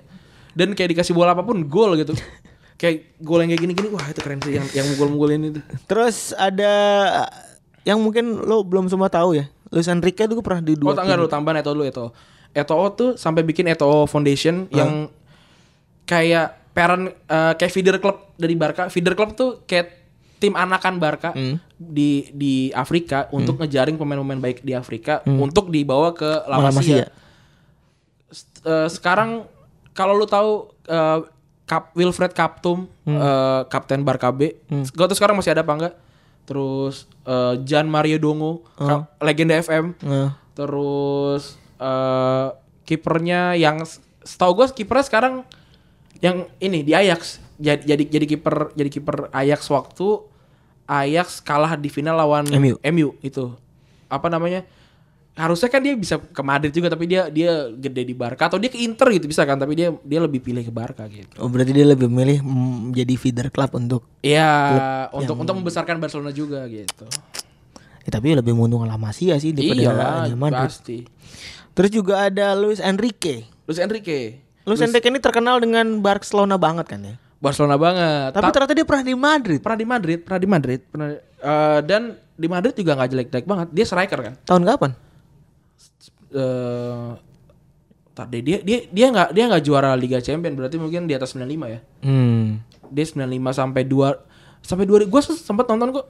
[0.50, 2.16] Dan kayak dikasih bola apa pun gol gitu.
[2.81, 5.61] kayak gol yang kayak gini-gini wah itu keren sih yang yang mukul-mukulin itu.
[5.85, 6.72] Terus ada
[7.83, 9.44] yang mungkin lo belum semua tahu ya.
[9.68, 11.22] Luis Enrique dulu pernah di Oh, dua enggak tim.
[11.22, 12.09] lu tambahan Eto'o dulu Eto'o.
[12.50, 15.07] Eto'o tuh sampai bikin Eto'o Foundation yang
[16.03, 18.88] kayak parent eh, kayak feeder club dari Barca.
[18.88, 20.00] Feeder club tuh kayak
[20.40, 21.61] tim anakan Barca Hmm.
[21.76, 26.96] di di Afrika untuk ngejaring pemain-pemain baik di Afrika untuk dibawa ke La Masia.
[26.96, 27.09] ya.
[28.62, 29.44] Eh, sekarang
[29.92, 30.70] kalau lu tahu
[31.62, 34.59] Kap, Wilfred Kaptum, eh, kapten Barca B,
[34.90, 35.94] gak tau sekarang masih ada apa enggak.
[36.42, 39.94] Terus eh, Jan Mario Dongo, ka- legenda FM.
[40.00, 40.35] Nah.
[40.53, 42.48] Terus eh
[42.83, 43.87] kipernya yang
[44.20, 45.35] setahu gue kipernya sekarang
[46.18, 47.38] yang ini di Ajax.
[47.57, 50.26] Jadi jadi jadi kiper jadi kiper Ajax waktu
[50.90, 53.14] Ajax kalah di final lawan MU.
[53.20, 53.55] itu.
[54.07, 54.66] Apa namanya?
[55.31, 58.66] Harusnya kan dia bisa ke Madrid juga tapi dia dia gede di Barca atau dia
[58.66, 61.31] ke Inter gitu bisa kan tapi dia dia lebih pilih ke Barca gitu.
[61.38, 64.50] Oh berarti dia lebih memilih mm, jadi feeder club untuk Iya,
[65.11, 67.07] untuk untuk membesarkan Barcelona juga gitu.
[68.00, 69.90] ya, tapi lebih menguntungkan La Masia sih daripada Iya
[70.26, 70.66] Real Madrid.
[70.66, 70.98] pasti.
[71.70, 73.46] Terus juga ada Luis Enrique.
[73.64, 74.42] Luis Enrique.
[74.66, 77.14] Luis Enrique ini terkenal dengan Barcelona banget kan ya.
[77.40, 78.37] Barcelona banget.
[78.37, 79.59] Tapi ternyata dia pernah di Madrid.
[79.64, 82.03] pernah di Madrid, pernah di Madrid, pernah eh, dan
[82.37, 83.68] di Madrid juga nggak jelek-jelek banget.
[83.72, 84.35] Dia striker kan.
[84.44, 84.90] Tahun kapan?
[86.31, 87.09] Eh
[88.11, 91.72] tadi dia dia dia nggak dia nggak juara Liga Champion berarti mungkin di atas 95
[91.72, 91.81] ya.
[92.05, 92.61] Hmm.
[92.92, 96.07] Dia 95 sampai 2 sampai 2000 gua sempat nonton kok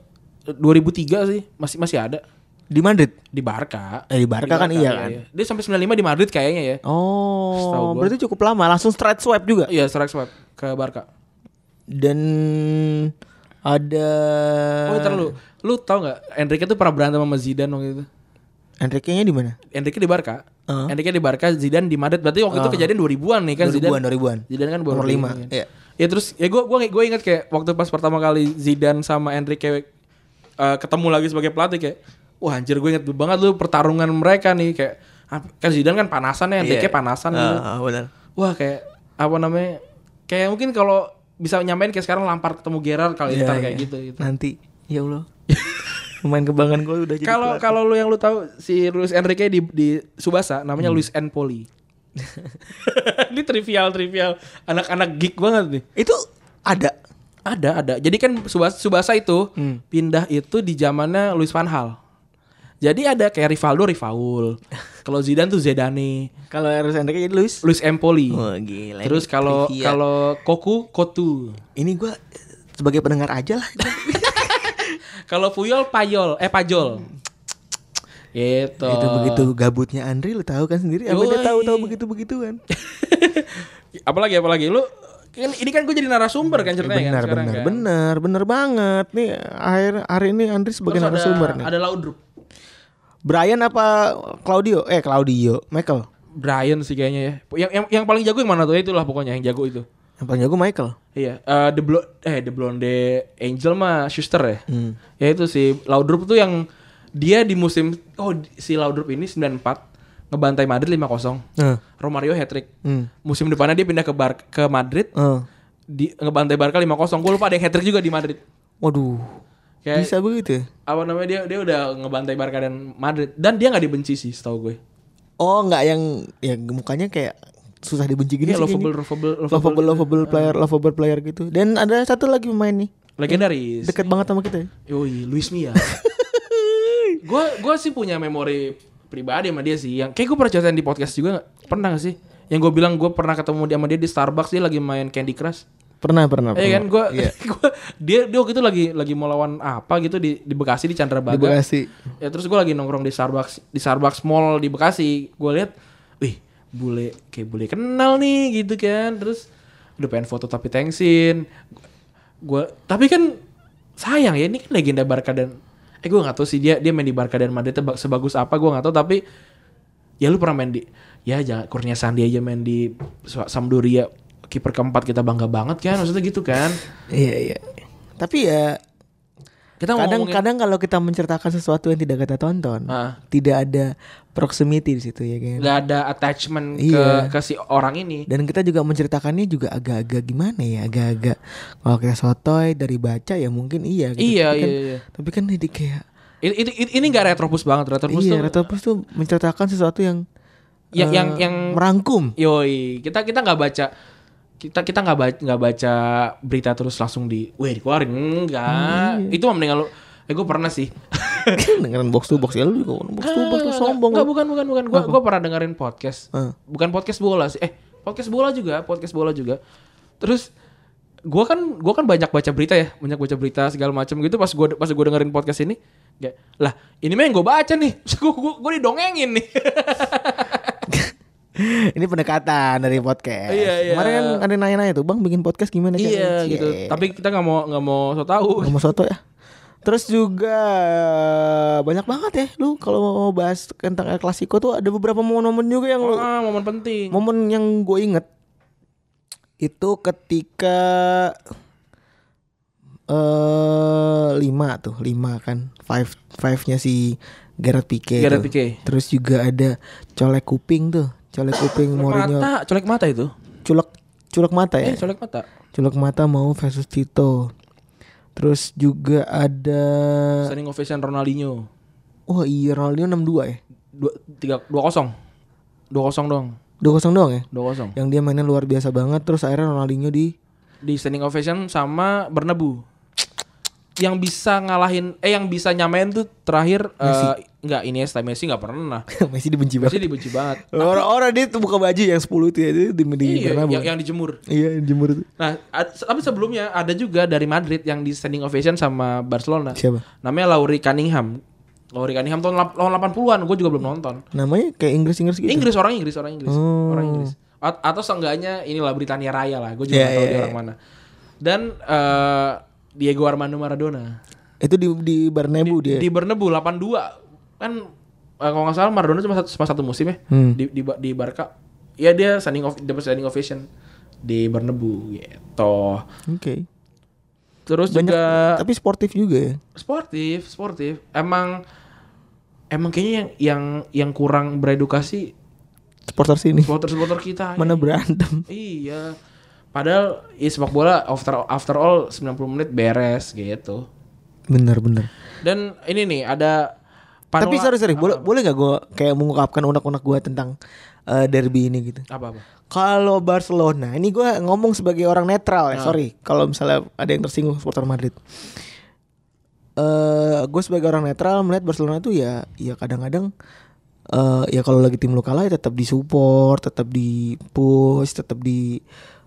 [0.58, 2.18] 2003 sih masih masih ada
[2.70, 3.10] Di Madrid.
[3.30, 4.06] di Barca.
[4.06, 5.10] Eh, di Barca kan iya kan?
[5.34, 6.76] Dia sampai 95 di Madrid kayaknya ya.
[6.86, 8.70] Oh, berarti cukup lama.
[8.70, 9.66] Langsung straight swipe juga.
[9.66, 11.19] Iya, strike swap ke Barca.
[11.90, 12.18] Dan
[13.60, 14.08] ada
[14.88, 15.34] Oh, ntar lu.
[15.60, 18.04] Lu tau nggak Enrique tuh pernah berantem sama Zidane waktu itu.
[18.80, 19.60] Enrique-nya di mana?
[19.68, 20.40] Enrique di Barca.
[20.64, 20.86] Heeh.
[20.88, 22.24] Enrique di Barca, Zidane di Madrid.
[22.24, 24.00] Berarti waktu itu kejadian 2000-an nih kan 2000-an, Zidane.
[24.08, 24.38] 2000-an.
[24.48, 25.48] Zidane kan baru Nomor kan.
[25.52, 25.66] iya.
[26.00, 29.84] Ya terus ya gua gua gua ingat kayak waktu pas pertama kali Zidane sama Enrique
[30.56, 31.96] eh, ketemu lagi sebagai pelatih kayak
[32.40, 34.94] wah anjir gue inget banget lu pertarungan mereka nih kayak
[35.28, 36.94] ah, kan Zidane kan panasan ya, Enrique Iya.
[36.94, 37.56] panasan gitu.
[37.60, 38.04] Ah, benar.
[38.32, 38.80] Wah kayak
[39.20, 39.84] apa namanya?
[40.24, 43.62] Kayak mungkin kalau bisa nyamain kayak sekarang Lampard ketemu Gerrard kali Iya, ntar iya.
[43.64, 44.18] kayak gitu gitu.
[44.18, 44.50] Nanti
[44.86, 45.24] ya Allah.
[46.20, 49.64] Pemain kebanggaan gue udah jadi Kalau kalau lu yang lu tahu si Luis Enrique di
[49.64, 50.96] di Subasa namanya Hmm.
[50.96, 51.64] Luis Empoli.
[53.30, 55.82] Ini trivial trivial anak-anak geek banget nih.
[55.96, 56.14] itu
[56.60, 56.92] ada
[57.40, 57.94] Ada ada.
[57.96, 59.80] Jadi kan Subasa, Subasa itu Hmm.
[59.86, 61.96] pindah itu di zamannya Luis van Hal.
[62.80, 64.56] Jadi ada kayak Rivaldo Rivaul.
[65.06, 66.32] Kalau Zidane tuh Zidane.
[66.48, 67.54] kalau Luis Enrique jadi Luis.
[67.60, 68.32] Luis Empoli.
[68.32, 69.00] Oh, gila.
[69.06, 71.56] Terus kalau kalau Koku Kotu.
[71.78, 72.10] ini gue
[72.74, 73.68] sebagai pendengar aja lah.
[75.30, 77.00] Kalau Puyol Payol, eh Pajol.
[78.30, 78.86] Gitu.
[78.86, 81.46] itu begitu gabutnya Andri lu tahu kan sendiri apa dia Yoi.
[81.50, 82.62] tahu tahu begitu begituan
[84.10, 84.86] apalagi apalagi lu
[85.34, 87.66] kan ini kan gue jadi narasumber kan ceritanya benar kan sekarang benar kan.
[87.66, 92.16] benar benar banget nih akhir hari ini Andri sebagai Terus narasumber ada, nih ada Laudrup.
[93.20, 97.34] Brian apa Claudio eh Claudio Michael Brian sih kayaknya ya.
[97.66, 98.72] Yang yang, yang paling jago yang mana tuh?
[98.72, 99.82] Ya Itulah pokoknya yang jago itu.
[100.16, 102.94] yang paling jago Michael Iya, eh The Blo eh The Blonde
[103.36, 104.58] Angel mah Schuster ya.
[104.64, 104.94] Hmm.
[105.18, 106.70] Ya itu si Laudrup tuh yang
[107.10, 109.58] dia di musim oh si Laudrup ini 94
[110.30, 111.42] ngebantai Madrid 5-0.
[111.58, 111.76] Nah.
[111.98, 112.70] Romario hat trick.
[112.80, 113.10] Hmm.
[113.20, 115.42] Musim depannya dia pindah ke Bar ke Madrid Oh.
[115.82, 116.86] di ngebantai Barca 5-0.
[117.18, 118.38] Gue lupa ada yang hat trick juga di Madrid.
[118.78, 119.18] Waduh.
[119.80, 120.62] Kayak Bisa begitu ya?
[120.84, 124.56] apa namanya dia dia udah ngebantai Barca dan Madrid dan dia nggak dibenci sih setahu
[124.62, 124.74] gue.
[125.34, 126.00] Oh, enggak yang
[126.38, 127.32] ya mukanya kayak
[127.80, 129.00] susah dibenci gini Iya sih lovable, kayaknya.
[129.00, 131.48] lovable, lovable, lovable player, lovable player gitu.
[131.48, 133.88] Dan ada satu lagi pemain nih, legendaris.
[133.88, 134.58] dekat banget sama kita.
[134.60, 134.66] ya.
[134.92, 135.72] Yoi, Luis Mia.
[137.22, 139.96] Gue gue sih punya memori pribadi sama dia sih.
[139.96, 141.46] Yang kayak gue pernah ceritain di podcast juga nggak?
[141.66, 142.14] Pernah gak sih?
[142.48, 145.32] Yang gue bilang gue pernah ketemu dia sama dia di Starbucks dia lagi main Candy
[145.32, 145.64] Crush.
[146.00, 146.56] Pernah, pernah.
[146.56, 147.30] Iya kan gue Iya.
[148.08, 151.36] dia dia waktu itu lagi lagi mau lawan apa gitu di di Bekasi di Chandrabaga.
[151.36, 151.80] Di Bekasi.
[152.16, 155.28] Ya terus gue lagi nongkrong di Starbucks di Starbucks Mall di Bekasi.
[155.30, 155.76] Gue lihat,
[156.16, 156.40] wih
[156.72, 159.20] bule kayak bule kenal nih gitu kan.
[159.20, 159.52] Terus
[160.00, 161.44] udah pengen foto tapi thanksin.
[162.40, 163.36] Gue tapi kan
[163.92, 165.52] sayang ya ini kan legenda Barca dan
[166.00, 168.72] eh gue nggak tahu sih dia dia main di Barca dan Madrid sebagus apa gue
[168.72, 169.20] nggak tahu tapi
[170.16, 170.80] ya lu pernah main di
[171.20, 172.88] ya jangan Kurnia Sandi aja main di
[173.28, 174.08] Sa- Sampdoria
[174.50, 176.68] kiper keempat kita bangga banget kan maksudnya gitu kan
[177.08, 177.58] Iya iya.
[178.18, 178.76] Tapi ya
[179.80, 183.16] kita ngomongin kadang-kadang kalau kita menceritakan sesuatu yang tidak kita tonton, Ah.
[183.32, 183.96] tidak ada
[184.36, 185.56] proximity di situ ya kan.
[185.56, 187.32] nggak ada attachment Iya.
[187.32, 191.40] ke ke si orang ini Dan kita juga menceritakannya juga agak-agak gimana ya, agak-agak
[191.80, 194.12] kalau kita sotoy dari baca ya mungkin iya.
[194.12, 194.20] Gitu.
[194.36, 194.98] Iya, tapi kan, iya, iya.
[195.16, 196.02] Tapi kan ini kayak
[196.44, 200.28] ini ini, ini nggak retropus banget retropus iya, tuh Retropus tuh menceritakan sesuatu yang
[200.92, 202.36] yang eh, yang yang merangkum.
[202.36, 203.86] Yoi, kita kita nggak baca
[204.60, 205.94] kita kita nggak baca nggak baca
[206.44, 209.32] berita terus langsung di, weh dikeluarin enggak.
[209.32, 209.86] Itu mah mendingan lu
[210.28, 210.92] eh gue pernah sih.
[211.82, 214.12] Dengerin box to box ya lu juga box to box tuh sombong.
[214.12, 214.84] Enggak, bukan bukan bukan.
[214.92, 216.28] Gua gua pernah dengerin podcast.
[216.36, 216.52] Ah.
[216.68, 217.58] Bukan podcast bola sih.
[217.64, 217.72] Eh,
[218.04, 219.64] podcast bola juga, podcast bola juga.
[220.20, 220.52] Terus
[221.24, 224.52] gua kan gua kan banyak baca berita ya, banyak baca berita segala macam gitu pas
[224.52, 225.80] gua pas gua dengerin podcast ini
[226.20, 229.46] kayak lah ini mah yang gue baca nih gue gue gue didongengin nih
[231.98, 233.50] Ini pendekatan dari podcast.
[233.50, 233.92] Iya, iya.
[233.94, 236.86] Kemarin kan ada nanya-nanya tuh, Bang bikin podcast gimana iya caranya?" gitu Cie.
[236.86, 239.18] tapi kita nggak mau nggak mau so tahu Nggak mau soto ya.
[239.80, 240.60] Terus juga
[241.80, 245.88] banyak banget ya lu kalau mau bahas tentang El Clasico tuh ada beberapa momen-momen juga
[245.88, 248.28] yang lu ah, momen penting momen yang gue inget
[249.56, 250.78] itu ketika
[253.08, 257.16] eh lima tuh lima kan five five nya si
[257.56, 258.44] Gerard Pique Gerard.
[258.44, 258.78] Pique.
[258.84, 259.80] terus juga ada
[260.12, 262.38] colek kuping tuh colek kuping Mourinho.
[262.38, 263.26] mata colek mata itu?
[263.62, 263.88] Culek
[264.30, 264.94] culek mata ya?
[264.94, 265.40] Eh colek mata.
[265.70, 267.54] Culek mata mau versus Tito.
[268.34, 269.82] Terus juga ada
[270.46, 271.66] standing ovation Ronaldinho.
[272.26, 273.56] Oh iya Ronaldinho 62 ya?
[273.90, 275.08] Dua tiga dua kosong.
[275.90, 276.46] Dua kosong dong
[276.80, 277.42] 2-0 doang ya?
[277.52, 277.92] Dua kosong.
[277.92, 280.32] Yang dia mainnya luar biasa banget terus akhirnya Ronaldinho di
[280.80, 282.80] di standing ovation sama Bernebu
[284.00, 289.04] yang bisa ngalahin eh yang bisa nyamain tuh terakhir eh enggak Iniesta Messi nggak pernah.
[289.32, 290.02] Messi dibenci Messi banget.
[290.02, 290.56] dibenci banget.
[290.90, 293.70] Orang-orang dia tuh buka baju yang 10 itu ya itu di, di iya Bernabeu.
[293.70, 294.40] yang, yang dijemur.
[294.44, 295.22] Iya yang jemur itu.
[295.36, 299.76] Nah ad- tapi sebelumnya ada juga dari Madrid yang di standing ovation sama Barcelona.
[299.76, 300.00] Siapa?
[300.20, 301.44] Namanya Laurie Cunningham.
[301.90, 304.14] Laurie Cunningham tahun lap- tahun 80-an gue juga belum nonton.
[304.30, 305.50] Namanya kayak Inggris-Inggris gitu?
[305.50, 306.48] Inggris orang Inggris orang Inggris.
[306.50, 306.90] Oh.
[306.90, 307.30] orang Inggris.
[307.60, 310.42] A- atau seenggaknya inilah Britania Raya lah gue juga Iya, nggak tahu iya, dia iya.
[310.42, 310.72] orang mana.
[311.36, 312.52] Dan eh,
[313.00, 314.20] Diego Armando Maradona.
[314.60, 315.96] Itu di di Bernabeu dia.
[315.96, 317.72] di Bernabeu 82 kan
[318.36, 320.16] eh, kalau nggak salah Maradona cuma satu, cuma satu musim ya.
[320.28, 320.52] Hmm.
[320.52, 321.56] di, di di Barca.
[321.96, 323.64] Ya dia standing of dapat standing ovation
[324.20, 326.04] di Bernabeu gitu.
[326.28, 326.68] Oke.
[327.64, 329.54] Terus banyak juga tapi sportif juga ya?
[329.72, 331.00] Sportif sportif.
[331.16, 331.64] Emang
[332.68, 333.62] emang kayaknya yang yang
[333.96, 335.32] yang kurang beredukasi
[336.04, 336.60] supporter sini.
[336.60, 338.44] Supporter supporter kita mana berantem.
[338.44, 339.16] Iya.
[339.70, 343.86] Padahal ya sepak bola after after all 90 menit beres gitu.
[344.50, 345.06] bener-bener
[345.46, 346.74] Dan ini nih ada
[347.30, 350.58] tapi Panola- sorry sorry boleh boleh nggak gue kayak mengungkapkan unek-unek gue tentang
[351.06, 352.40] eh, derby ini gitu apa apa?
[352.70, 356.14] Kalau Barcelona, ini gue ngomong sebagai orang netral ya, sorry.
[356.22, 358.14] Kalau misalnya ada yang tersinggung supporter Madrid,
[359.74, 363.34] eh gue sebagai orang netral melihat Barcelona itu ya, ya kadang-kadang
[364.10, 368.38] eh ya kalau lagi tim lu kalah ya tetap disupport, tetap di push, tetap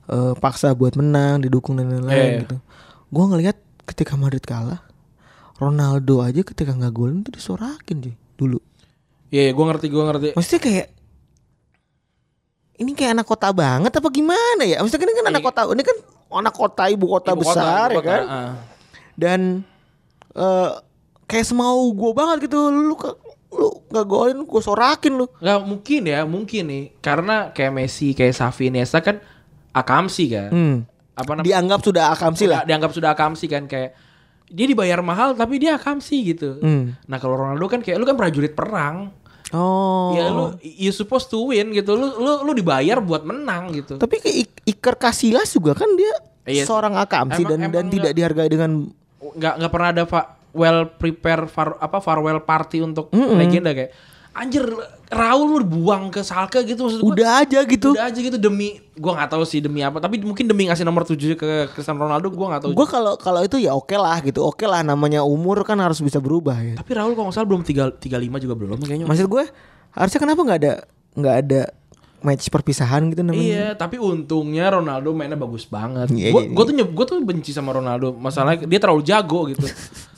[0.04, 2.42] dipaksa buat menang, didukung dan lain-lain iya.
[2.44, 2.58] gitu.
[3.08, 4.84] Gue ngelihat ketika Madrid kalah,
[5.58, 8.60] Ronaldo aja ketika nggak golin itu disorakin cuy dulu.
[9.32, 10.28] Iya, gue ngerti, gue ngerti.
[10.38, 10.88] Maksudnya kayak
[12.74, 14.82] ini kayak anak kota banget apa gimana ya?
[14.82, 15.48] Maksudnya ini kan anak Iya.
[15.50, 15.98] kota, ini kan
[16.34, 18.24] anak kota ibu kota Ibu kota, besar ya kota, kan?
[18.26, 18.54] ah.
[19.14, 19.42] Dan
[20.34, 20.72] eh
[21.30, 23.18] kayak semau gue banget gitu, lu ke-
[23.54, 25.26] lu nggak golin gue sorakin lu.
[25.38, 26.84] Nggak mungkin ya, mungkin nih.
[27.00, 29.22] Karena kayak Messi, kayak Xavi, Iniesta kan
[29.74, 30.50] akamsi kan.
[30.50, 30.78] Hmm.
[31.14, 31.46] Apa namanya?
[31.46, 32.62] Dianggap sudah akamsi lah.
[32.64, 33.92] Dianggap sudah akamsi kan kayak
[34.48, 36.58] dia dibayar mahal tapi dia akamsi gitu.
[36.58, 36.94] Hmm.
[37.04, 39.10] Nah kalau Ronaldo kan kayak lu kan prajurit perang.
[39.50, 40.14] Oh.
[40.14, 41.94] Ya lu you supposed to win gitu.
[41.94, 43.98] Lu lu lu dibayar buat menang gitu.
[43.98, 46.64] Tapi Ik- Iker Casillas juga kan dia Iya.
[46.64, 48.72] seorang akamsi Emang- dan dan emang tidak nggak- dihargai dengan
[49.20, 53.90] nggak nggak pernah ada fa- well prepare far, apa farewell party untuk legenda kayak
[54.34, 54.66] anjir
[55.14, 57.14] Raul lu buang ke Salke gitu maksud gua.
[57.14, 57.94] udah aja gitu.
[57.94, 61.06] Udah aja gitu demi gua nggak tahu sih demi apa tapi mungkin demi ngasih nomor
[61.06, 62.72] 7 ke Cristiano Ronaldo gua nggak tahu.
[62.74, 66.18] Gue kalau kalau itu ya oke lah gitu, oke lah namanya umur kan harus bisa
[66.18, 66.74] berubah ya.
[66.82, 69.06] Tapi Raul kalau nggak salah belum 3 35 juga belum kayaknya.
[69.06, 69.44] Maksud gue
[69.94, 70.74] harusnya kenapa nggak ada
[71.14, 71.62] nggak ada
[72.24, 73.44] match perpisahan gitu namanya?
[73.44, 76.10] Iya, tapi untungnya Ronaldo mainnya bagus banget.
[76.10, 78.16] Iya, Gue iya, gue tuh gua tuh benci sama Ronaldo.
[78.16, 79.68] Masalahnya dia terlalu jago gitu.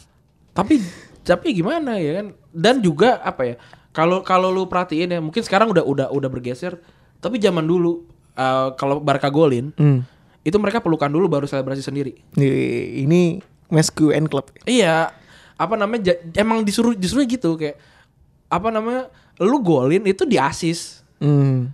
[0.57, 0.79] tapi
[1.25, 2.27] tapi gimana ya kan?
[2.53, 3.55] Dan juga apa ya?
[3.95, 6.75] Kalau kalau lu perhatiin ya, mungkin sekarang udah udah udah bergeser.
[7.17, 8.03] Tapi zaman dulu
[8.35, 10.03] eh, kalau Barca golin, Hmm.
[10.43, 12.19] itu mereka pelukan dulu baru selebrasi sendiri.
[12.35, 14.51] Ini Mescu and Club.
[14.65, 15.15] Iya.
[15.55, 17.79] apa namanya emang disuruh disuruh gitu kayak
[18.51, 19.07] apa namanya
[19.39, 21.71] lu golin itu di assist Hmm.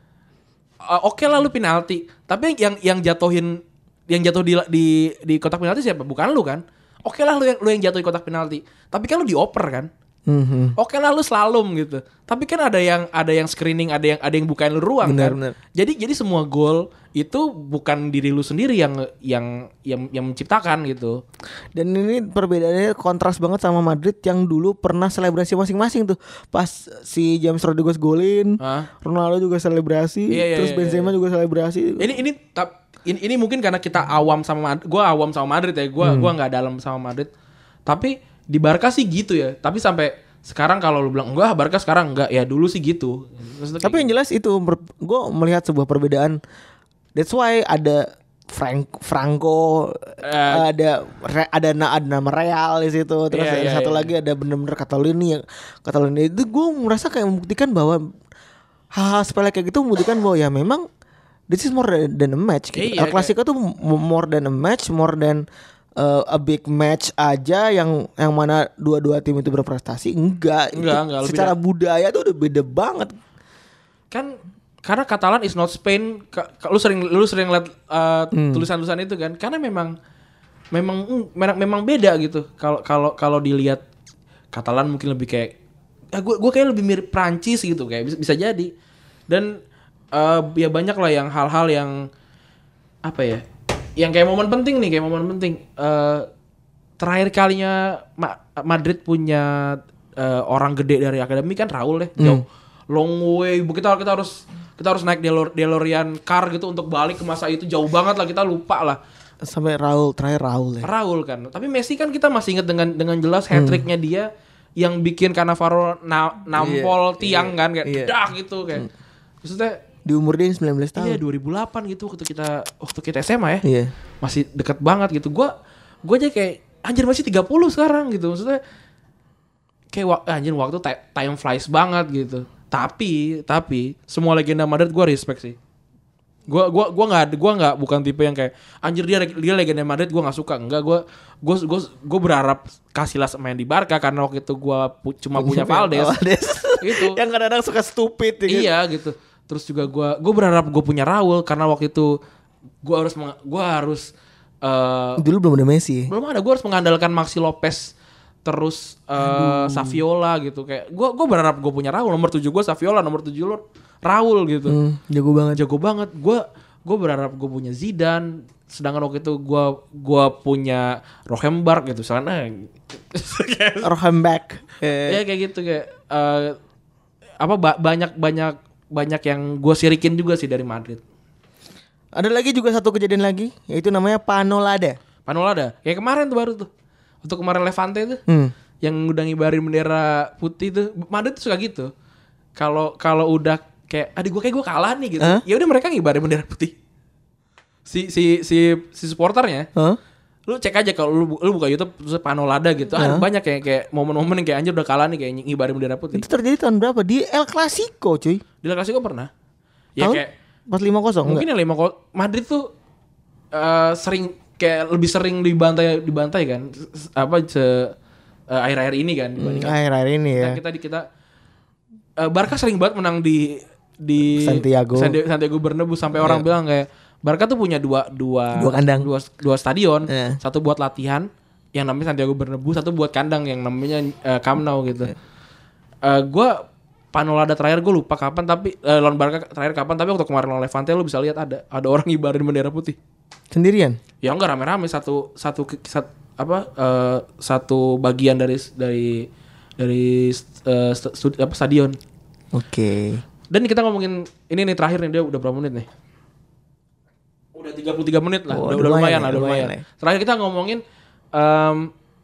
[0.78, 3.58] Uh, oke lah lu penalti tapi yang yang jatuhin
[4.06, 4.86] yang jatuh di di
[5.18, 6.62] di kotak penalti siapa bukan lu kan
[7.02, 9.86] oke lah lu yang lu yang jatuh di kotak penalti tapi kan lu dioper kan
[10.22, 10.78] Mhm.
[10.78, 14.32] oke lah lu slalom gitu tapi kan ada yang ada yang screening ada yang ada
[14.32, 15.54] yang bukain lu ruang Benar, kan benar.
[15.72, 19.46] jadi jadi semua gol itu bukan diri lu sendiri yang yang
[19.82, 21.26] yang yang menciptakan gitu
[21.70, 26.16] Dan ini perbedaannya kontras banget sama Madrid yang dulu pernah selebrasi masing-masing tuh.
[26.48, 26.70] Pas
[27.02, 28.88] si James Rodriguez golin, Hah?
[29.02, 31.16] Ronaldo juga selebrasi, Iya, iya, terus iya, Benzema iya.
[31.18, 31.98] juga selebrasi.
[31.98, 35.74] ini ini tap- ini, ini mungkin karena kita awam sama Madrid gue awam sama Madrid
[35.74, 36.16] ya gue Hmm.
[36.16, 37.28] gua nggak dalam sama Madrid
[37.82, 40.12] tapi di Barca sih gitu ya tapi sampai
[40.42, 44.10] sekarang kalau lu bilang enggak Barca sekarang enggak ya dulu sih gitu Maksudnya Tapi yang
[44.10, 44.50] jelas itu
[44.98, 46.42] gue melihat sebuah perbedaan.
[47.14, 50.74] That's why ada Frank Franco Eh.
[50.74, 53.96] ada Re- ada na- ada nama Real di situ terus Iya, ada iya, satu iya.
[53.96, 55.44] lagi ada benar-benar Cataloni yang
[55.80, 58.10] Cataloni itu gue merasa kayak membuktikan bahwa
[58.90, 60.90] hal-hal sepele kayak gitu membuktikan bahwa ya memang
[61.46, 62.92] this is more than, a match gitu.
[62.92, 65.46] Iya, El Clasico tuh m- more than a match more than
[65.96, 70.16] uh, a big match aja yang yang mana dua-dua tim itu berprestasi?
[70.16, 70.76] Enggak.
[70.76, 73.10] Enggak, Itu enggak, secara budaya tuh udah beda banget.
[74.12, 74.40] Kan
[74.82, 76.26] karena Katalan is not Spain.
[76.72, 79.36] Lu sering lu sering lihat uh, tulisan-tulisan itu kan.
[79.36, 80.00] Karena memang
[80.72, 82.48] memang mm, memang, memang beda gitu.
[82.56, 83.88] Kalau kalau kalau dilihat
[84.52, 85.50] Katalan mungkin lebih kayak
[86.12, 87.88] ah, gue gue kayak lebih mirip Prancis gitu.
[87.88, 88.68] Kayak bisa, bisa jadi.
[89.28, 89.64] Dan
[90.12, 91.90] uh, ya banyak lah yang hal-hal yang
[93.02, 93.40] apa ya
[93.94, 95.54] yang kayak momen penting nih kayak momen penting.
[95.74, 96.20] Eh,
[96.96, 99.76] terakhir kalinya Ma- Madrid punya
[100.12, 102.44] eh, orang gede dari akademi kan Raul ya jauh.
[102.88, 103.60] Long way.
[103.60, 107.64] Kita kita harus kita harus naik Delor, DeLorean car gitu untuk balik ke masa itu.
[107.64, 108.98] Jauh banget lah kita lupa lah.
[109.42, 110.84] Sampai Raul terakhir Raul ya.
[110.86, 111.50] Raul kan.
[111.50, 114.24] Tapi Messi kan kita masih ingat dengan dengan jelas hat tricknya dia
[114.72, 118.06] yang bikin Cannavaro na- nampol Iya, tiang iya, kan kayak iya.
[118.08, 118.88] dak gitu kayak.
[119.42, 121.06] Maksudnya Di umur dia yang 19 tahun.
[121.06, 121.46] iya 2008
[121.88, 123.86] gitu waktu kita waktu kita SMA ya Iya.
[124.18, 125.30] masih deket banget gitu.
[125.30, 125.62] Gua
[126.02, 128.30] gua aja kayak anjir masih 30 sekarang gitu.
[128.30, 128.66] Maksudnya
[129.88, 132.40] kayak anjir waktu ti- time flies banget gitu.
[132.66, 135.56] Tapi tapi semua legenda Madrid gua respect sih.
[136.42, 140.10] Gua gua gua nggak gua nggak bukan tipe yang kayak anjir dia dia legenda Madrid
[140.10, 140.58] gua nggak suka.
[140.58, 141.06] Enggak gua
[141.38, 142.60] gua gua gua berharap
[142.90, 146.08] Casillas main di Barca karena waktu itu gua pu- cuma punya Valdes.
[146.08, 146.46] Valdes.
[146.82, 147.14] Gitu.
[147.20, 148.50] yang kadang-kadang suka stupid kan?
[148.50, 149.14] Iya gitu.
[149.52, 152.24] Terus juga gua gua berharap gue punya Raul karena waktu itu
[152.80, 154.16] gua harus gua harus
[154.58, 156.08] eh Dulu belum ada Messi.
[156.08, 158.00] belum ada gua harus mengandalkan Maxi Lopez
[158.42, 163.04] terus eh Saviola gitu kayak gua gua berharap gue punya Raul nomor 7 gua Saviola
[163.04, 163.60] nomor 7 lu
[164.00, 164.66] Raul gitu.
[164.66, 165.56] Hmm, jago banget.
[165.60, 166.10] Jago banget.
[166.16, 166.50] Gua
[166.82, 172.02] gua berharap gue punya Zidane sedangkan waktu itu gua gua punya Rohemberg gitu.
[172.02, 172.50] Soalnya
[173.84, 174.64] Rohembek.
[174.80, 176.58] Eh, ya kayak gitu kayak eh,
[177.38, 178.54] apa ba- banyak banyak
[178.92, 181.00] banyak yang gue sirikin juga sih dari Madrid.
[182.12, 185.00] ada lagi juga satu kejadian lagi, yaitu namanya Panolada.
[185.24, 186.70] Panolada, kayak kemarin tuh baru tuh.
[187.24, 188.20] Untuk kemarin Levante tuh.
[188.28, 188.52] Hmm.
[188.84, 190.86] Yang udah ngibarin bendera putih tuh.
[191.08, 191.96] Madrid tuh suka gitu.
[192.52, 195.24] Kalau kalau udah kayak adik gue kayak gue kalah nih gitu.
[195.24, 195.40] Hah?
[195.48, 196.76] Ya udah mereka ngibarin bendera putih.
[197.88, 199.96] Si si si si supporternya Hah?
[200.42, 202.98] Lu cek aja kalau lu, lu buka YouTube terus Panolada gitu.
[202.98, 206.18] Ah, banyak kayak kayak momen-momen yang kayak anjir udah kalah nih kayak ngibarin bendera putih.
[206.18, 207.06] Itu terjadi tahun berapa?
[207.06, 208.42] Di El Clasico, cuy.
[208.42, 209.30] Di La Clasico pernah.
[209.94, 210.30] Ya tahun kayak
[210.72, 212.74] 450 mungkin yang lima kol Madrid tuh
[213.54, 216.62] eh, sering kayak lebih sering dibantai dibantai kan
[217.18, 220.46] apa se eh, akhir-akhir ini kan dibanding Akhir-akhir ini ya.
[220.46, 221.00] Nah, kita di kita
[222.18, 223.58] eh, Barca sering banget menang di
[224.02, 224.98] di Santiago.
[225.02, 226.90] Santiago Bernabeu sampai orang bilang kayak
[227.22, 229.02] Barca tuh punya dua dua Dua kandang.
[229.02, 230.38] dua, dua stadion Iya.
[230.38, 231.30] satu buat latihan
[231.72, 235.16] yang namanya Santiago Bernabeu satu buat kandang yang namanya eh, Camp Nou gitu Iya.
[236.02, 236.68] Eh gua
[237.08, 240.64] Panolada terakhir gue lupa kapan tapi eh, lawan Barca terakhir kapan tapi waktu kemarin lawan
[240.64, 242.96] Levante lu bisa lihat ada ada orang ngibarin bendera putih
[243.48, 244.00] Sendirian.
[244.18, 249.28] ya enggak rame-rame satu satu ke- sat- apa eh, satu bagian dari dari
[249.72, 250.32] dari
[251.12, 251.92] studi- apa stadion
[252.50, 253.20] Oke.
[253.46, 255.88] dan kita ngomongin ini nih terakhir nih dia udah berapa menit nih
[257.82, 258.56] 33 menit lah.
[258.56, 259.84] Oh, udah, udah lumayan lumayan, ya, lah udah lumayan lumayan.
[259.84, 259.98] ya.
[259.98, 260.80] terakhir kita ngomongin
[261.34, 261.78] em,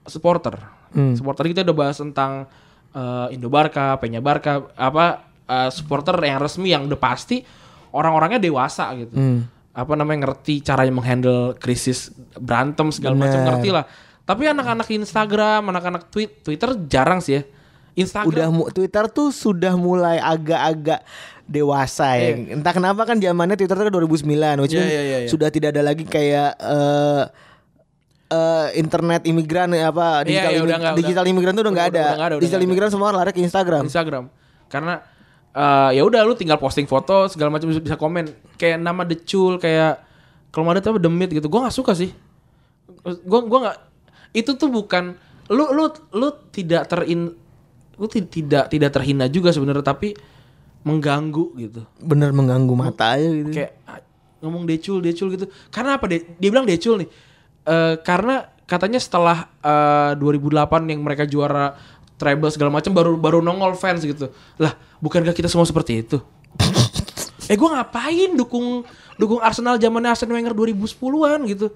[0.07, 0.55] supporter.
[0.87, 1.19] Hmm.
[1.19, 2.47] supporter kita udah bahas tentang
[2.95, 7.43] eh, Indo Barca Peña Barca apa eh, supporter yang resmi yang udah pasti
[7.91, 9.15] orang-orangnya dewasa gitu.
[9.15, 9.41] Hmm.
[9.77, 13.85] apa namanya ngerti caranya menghandle krisis berantem segala macam ngerti lah.
[14.25, 17.45] Tapi anak-anak Instagram anak-anak tweet Twitter jarang sih ya
[17.97, 21.01] Instagram Udah Twitter tuh sudah mulai agak-agak
[21.43, 22.37] dewasa ya.
[22.53, 24.21] Entah kenapa kan zamannya Twitter tuh kan 2009,
[24.59, 25.27] which Iya, means iya, iya, iya.
[25.27, 27.23] sudah tidak ada lagi kayak eh
[28.27, 31.73] eh, internet imigran ya apa digital, iya, imig- udah nggak- digital udah- imigran tuh udah
[31.73, 32.05] nggak udah- ada.
[32.05, 32.67] udah ada, udah digital ada.
[32.67, 33.83] imigran semua lari ke Instagram.
[33.83, 34.23] Instagram
[34.67, 34.93] karena
[35.49, 39.55] eh, ya udah lu tinggal posting foto segala macam bisa, bisa komen kayak nama decul
[39.55, 40.03] kayak
[40.49, 42.11] kalau ada apa demit gitu gue nggak suka sih
[42.99, 43.77] gue gua nggak
[44.33, 45.15] itu tuh bukan
[45.47, 47.31] lu lu lu tidak terin
[48.05, 50.13] ti- tidak tidak terhina juga sebenarnya tapi
[50.85, 51.81] mengganggu gitu.
[51.97, 53.49] Bener mengganggu mata aja gitu.
[53.49, 53.73] kayak
[54.39, 55.49] ngomong decul decul gitu.
[55.73, 57.09] Karena apa dia, dia bilang decul nih.
[57.65, 61.73] Eh, karena katanya setelah eh, 2008 yang mereka juara
[62.15, 64.29] treble segala macam baru baru nongol fans gitu.
[64.61, 64.71] Lah
[65.01, 66.17] bukankah kita semua seperti itu?
[67.47, 68.83] Eh gue ngapain dukung
[69.15, 71.71] dukung Arsenal zamannya Arsene Wenger 2010-an gitu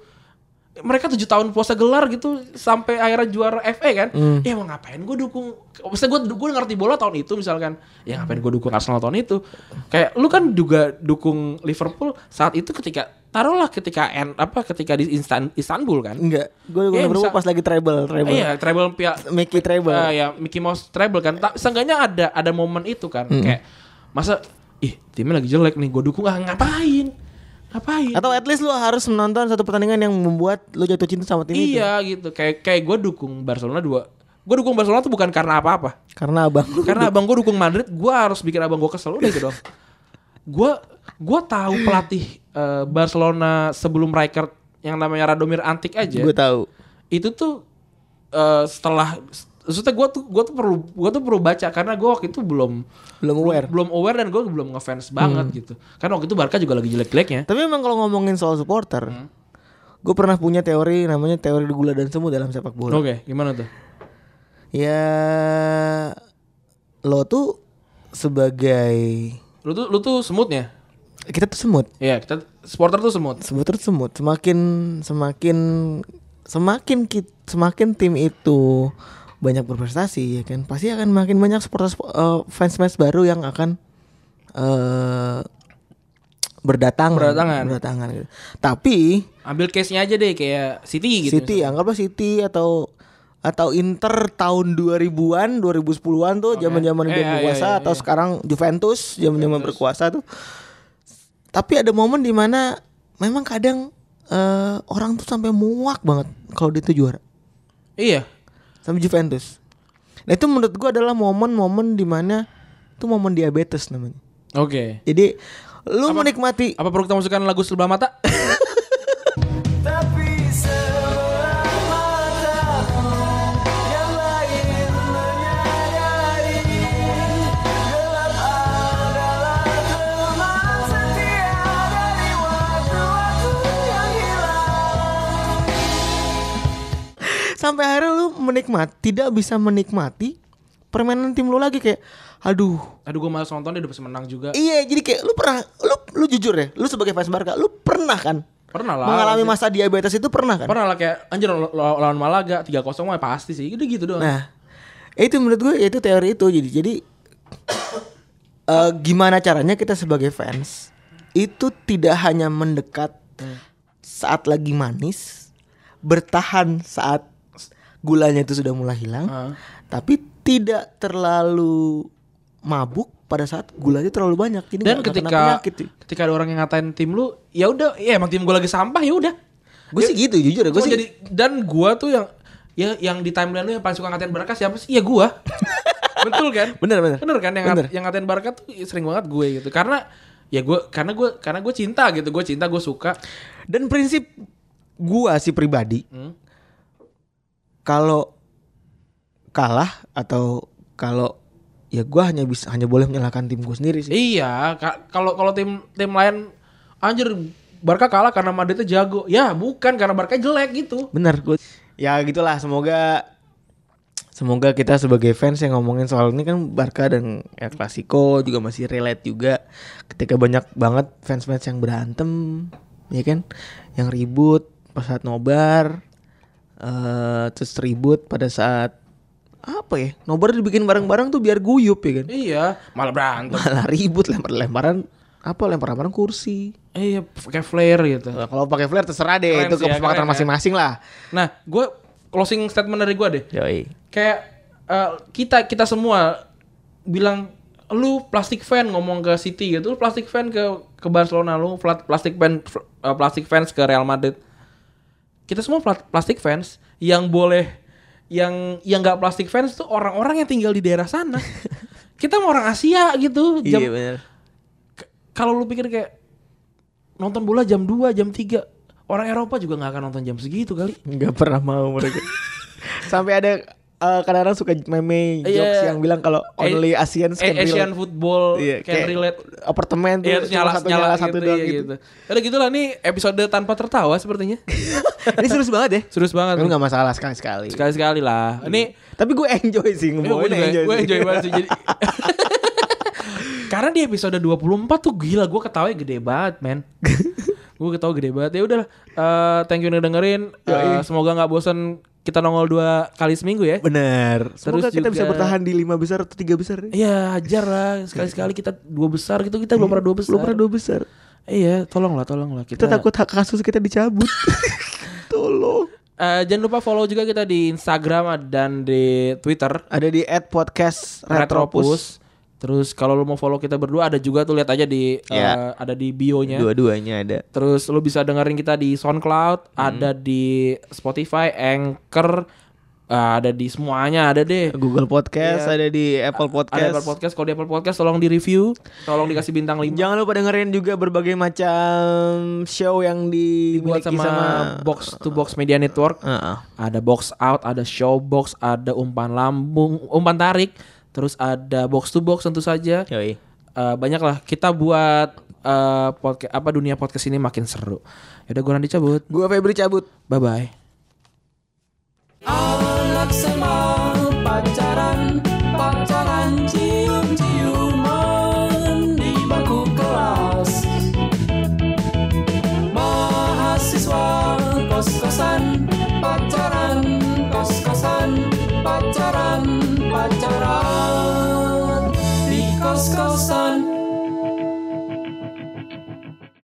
[0.80, 4.10] mereka tujuh tahun puasa gelar gitu sampai akhirnya juara FA kan.
[4.40, 5.52] Ya mau ngapain gue dukung?
[5.84, 7.76] Maksudnya gue gue ngerti bola tahun itu misalkan.
[8.08, 9.44] Ya ngapain gue dukung Arsenal tahun itu?
[9.92, 15.12] Kayak lu kan juga dukung Liverpool saat itu ketika taruhlah ketika en, apa ketika di
[15.12, 16.16] Instan, Istanbul kan.
[16.16, 17.32] Enggak, gue gue bisa.
[17.32, 18.32] pas lagi treble, treble.
[18.32, 19.92] iya treble pia Mickey treble.
[19.92, 21.36] Ah, ya Mickey Mouse treble kan.
[21.36, 23.28] Tak seenggaknya ada ada momen itu kan.
[23.28, 23.68] Kayak
[24.16, 24.40] masa
[24.80, 27.14] ih timnya lagi jelek nih gue dukung ah ngapain
[27.72, 31.48] ngapain Atau at least lu harus menonton satu pertandingan yang membuat lu jatuh cinta sama
[31.48, 31.80] tim itu.
[31.80, 32.30] Iya gitu.
[32.36, 34.12] Kayak kayak gue dukung Barcelona dua.
[34.44, 36.02] Gue dukung Barcelona tuh bukan karena apa-apa.
[36.12, 39.48] Karena abang Karena abang gue dukung Madrid, gue harus bikin abang gue kesel udah gitu
[39.48, 39.58] dong.
[40.44, 40.72] Gue
[41.22, 44.52] gue tahu pelatih eh, Barcelona sebelum Rijkaard
[44.82, 46.20] yang namanya Radomir Antik aja.
[46.22, 46.66] gue tahu.
[47.08, 47.64] Itu tuh
[48.34, 49.22] eh, setelah
[49.62, 52.82] maksudnya gue tuh gue tuh perlu gue tuh perlu baca karena gue waktu itu belum
[53.20, 53.66] Belum aware.
[53.66, 55.74] belum aware dan gue belum ngefans banget gitu.
[55.96, 57.46] Karena waktu itu Barca juga lagi jelek-jeleknya.
[57.46, 59.30] Tapi memang kalau ngomongin soal supporter, Hmm.
[60.00, 62.96] gue pernah punya teori namanya teori gula dan semut dalam sepak bola.
[62.96, 63.70] Oke, gimana tuh?
[64.72, 65.04] Ya
[67.02, 67.60] lo tuh
[68.12, 68.96] sebagai
[69.62, 70.74] Lu tuh lu tuh semutnya.
[71.24, 71.86] kita tuh semut.
[71.98, 73.38] Iya, kita supporter tuh semut.
[73.42, 74.10] Semut terus semut.
[74.12, 74.58] Semakin
[75.02, 75.58] semakin
[76.42, 78.90] semakin kit, semakin tim itu
[79.42, 80.64] banyak berprestasi ya kan.
[80.64, 83.76] Pasti akan makin banyak supporter eh, fans-fans baru yang akan
[84.54, 85.42] eh
[86.62, 87.64] berdatangan, Berdatangan.
[87.66, 88.28] berdatangan gitu.
[88.62, 88.98] Tapi
[89.42, 91.42] Ambil case-nya aja deh kayak City gitu.
[91.42, 92.86] City, anggaplah City atau
[93.42, 98.30] atau Inter tahun 2000-an, 2010-an tuh zaman-zaman Eh, dia iya, berkuasa iya, iya, atau sekarang
[98.46, 100.22] Juventus zaman-zaman berkuasa tuh.
[101.50, 102.78] Tapi ada momen di mana
[103.18, 103.90] memang kadang
[104.30, 107.18] eh, orang tuh sampai muak banget kalau dia tuh juara
[107.98, 108.22] Iya.
[108.82, 109.58] Sama Juventus.
[110.26, 112.46] Nah itu menurut gua adalah momen-momen di mana
[112.98, 114.18] itu momen diabetes namanya.
[114.54, 115.02] Oke.
[115.08, 115.40] Jadi
[115.90, 118.14] lu menikmati Apa perlu kita masukkan lagu sebelah mata?
[137.62, 140.42] sampai akhirnya lu menikmati tidak bisa menikmati
[140.90, 142.02] permainan tim lu lagi kayak
[142.42, 144.50] aduh Aduh gue malas nonton dia udah bisa menang juga.
[144.52, 148.18] iya jadi kayak lu pernah lu lu jujur ya lu sebagai fans Barca lu pernah
[148.18, 149.04] kan Pernah lah.
[149.06, 152.82] mengalami masa diabetes itu pernah kan Pernah lah kayak anjir law- law- lawan Malaga 3-0
[153.04, 153.68] mah pasti sih.
[153.70, 154.20] Udah gitu doang.
[154.20, 154.50] nah
[155.14, 156.94] itu menurut gue itu teori itu jadi jadi
[158.68, 160.90] eh, gimana caranya kita sebagai fans
[161.32, 163.12] itu tidak hanya mendekat
[164.02, 165.52] saat lagi manis
[166.00, 167.28] bertahan saat
[168.02, 169.52] gulanya itu sudah mulai hilang Heeh.
[169.88, 172.10] tapi tidak terlalu
[172.60, 175.30] mabuk pada saat gulanya terlalu banyak jadi Dan ketika
[175.62, 175.74] penyakit.
[176.00, 179.00] ketika ada orang yang ngatain tim lu, ya udah, ya emang tim gue lagi sampah
[179.00, 179.34] ya udah.
[179.92, 182.26] gue sih gitu jujur ya gue Gua sih jadi dan gua tuh yang
[182.72, 184.88] ya yang di timeline lu yang paling suka ngatain Barca siapa sih?
[184.90, 185.36] Ya gua.
[186.26, 186.78] Betul kan?
[186.78, 187.86] bener bener Bener kan yang Bener.
[187.90, 189.68] yang ngatain Barca tuh sering banget gue gitu.
[189.68, 190.08] Karena
[190.48, 192.30] ya gue karena gue karena gue cinta gitu.
[192.30, 193.20] Gue cinta, gue suka.
[193.66, 194.32] dan prinsip
[194.96, 196.32] gua sih pribadi Hmm.
[197.82, 198.34] Kalau
[199.52, 201.36] kalah atau kalau
[201.90, 205.52] ya gua hanya bisa hanya boleh menyalahkan tim gue sendiri sih Iya, ka- kalau kalau
[205.52, 206.48] tim tim lain
[206.98, 207.28] anjir
[207.82, 209.26] Barca kalah karena Madridnya jago.
[209.26, 211.10] Ya, bukan karena Barca jelek gitu.
[211.10, 211.58] bener gue
[211.98, 213.26] ya gitulah semoga
[214.32, 218.88] semoga kita sebagai fans yang ngomongin soal ini kan Barca dan ya Klasiko juga masih
[218.88, 219.62] relate juga
[220.08, 222.30] ketika banyak banget fans-fans yang berantem
[223.10, 223.44] ya kan
[223.94, 226.02] yang ribut pas saat nobar
[226.82, 228.98] eh terus ribut pada saat
[229.62, 233.54] apa ya nobar dibikin bareng-bareng tuh biar guyup ya kan Iya, malah berantem.
[233.54, 235.06] malah ribut lempar-lemparan
[235.40, 238.30] apa lempar-lemparan kursi iya, pakai flare gitu.
[238.30, 240.30] Nah, kalau pakai flare terserah deh Keren itu sih ya, kesepakatan ya.
[240.34, 240.98] masing-masing lah
[241.30, 241.86] Nah, gue
[242.30, 243.44] closing statement dari gue deh.
[243.52, 243.80] Yoi.
[244.10, 244.38] Kayak
[244.86, 246.50] eh, kita kita semua
[247.04, 247.54] bilang
[247.92, 250.64] lu plastik fan ngomong ke City gitu, lu plastik fan ke
[250.96, 252.64] ke Barcelona, lu pla- plastik fan
[253.14, 254.34] plastik fans ke Real Madrid.
[255.52, 257.68] Kita semua pla- plastik fans yang boleh
[258.32, 261.36] yang yang nggak plastik fans tuh orang-orang yang tinggal di daerah sana.
[262.22, 263.60] kita mau orang Asia gitu.
[263.60, 264.18] Jam, Iya benar.
[264.96, 266.16] k- kalau lu pikir kayak
[267.18, 268.64] nonton bola jam 2, jam 3,
[269.06, 270.96] orang Eropa juga nggak akan nonton jam segitu kali.
[271.04, 272.24] Nggak pernah mau mereka.
[273.12, 273.60] Sampai ada
[274.02, 275.54] eh, kadang-kadang suka meme Iya.
[275.54, 277.94] jokes yang bilang kalau only A- Asians A- can Asian relate.
[277.96, 279.38] football Iya, can kayak relate.
[279.62, 281.78] apartemen tuh Iya, nyala, satu nyala, nyala gitu, satu doang iya, gitu.
[281.78, 281.96] gitu.
[282.28, 284.58] Udah gitu lah nih episode tanpa tertawa sepertinya.
[285.38, 286.02] Ini serius banget ya.
[286.10, 286.58] Serius banget.
[286.58, 286.66] Nih.
[286.66, 287.70] nggak masalah sekali-sekali.
[287.70, 288.66] Sekali-sekali lah.
[288.66, 290.84] Ini Tapi gue enjoy sih juga enjoy.
[290.84, 291.52] gue enjoy banget sih.
[291.54, 291.68] Jadi
[293.70, 294.58] Karena di episode 24
[295.00, 296.80] tuh gila gue ketawanya gede banget, men.
[297.80, 298.52] gue ketawa gede banget.
[298.54, 300.52] Ya udah, eh, thank you udah dengerin.
[300.66, 303.82] Eh, semoga nggak bosan kita nongol dua kali seminggu ya.
[303.82, 304.54] Bener.
[304.54, 306.86] Semoga Terus kita bisa juga- bertahan di lima besar atau tiga besar.
[306.86, 306.94] nih.
[306.94, 307.92] Iya, ajar lah.
[308.06, 310.30] Sekali-sekali kita dua besar gitu, kita belum pernah dua besar.
[310.32, 311.02] Belum pernah dua besar.
[311.50, 312.64] Iya, tolong lah, tolong lah.
[312.64, 314.30] Kita takut hak kasus kita dicabut.
[315.32, 315.90] Tolong.
[316.22, 321.42] Eh, jangan lupa follow juga kita di Instagram dan di Twitter Ada di @podcast retropus.
[321.42, 322.02] Retropus.
[322.62, 325.74] Terus kalau lu mau follow kita berdua ada juga tuh lihat aja di eh, Ya.
[325.74, 326.62] ada di bio-nya.
[326.62, 327.38] Dua-duanya ada.
[327.50, 332.46] Terus lu bisa dengerin kita di SoundCloud, ada di Spotify, Anchor,
[333.10, 334.70] eh, ada di semuanya ada deh.
[334.78, 335.74] Google Podcast, Iya.
[335.74, 336.78] ada di Apple Podcast.
[336.78, 340.22] Ada Apple Podcast, kalau di Apple Podcast tolong di review, tolong dikasih bintang 5 Jangan
[340.22, 344.46] lupa dengerin juga berbagai macam show yang dibuat sama, sama,
[344.86, 346.22] Box to Box Media Network.
[346.22, 346.56] Heeh.
[346.78, 350.78] Ada box out, ada show box, ada umpan lambung, umpan tarik,
[351.12, 353.08] terus ada box to box tentu saja.
[353.08, 353.36] Yoi.
[353.72, 355.32] Eh, banyak lah kita buat
[355.62, 358.02] eh podcast apa dunia podcast ini makin seru.
[358.50, 359.22] Yaudah gue nanti cabut.
[359.30, 360.10] Gua Febri cabut.
[360.28, 360.68] Bye bye.
[362.42, 365.51] Anak pacaran, pacaran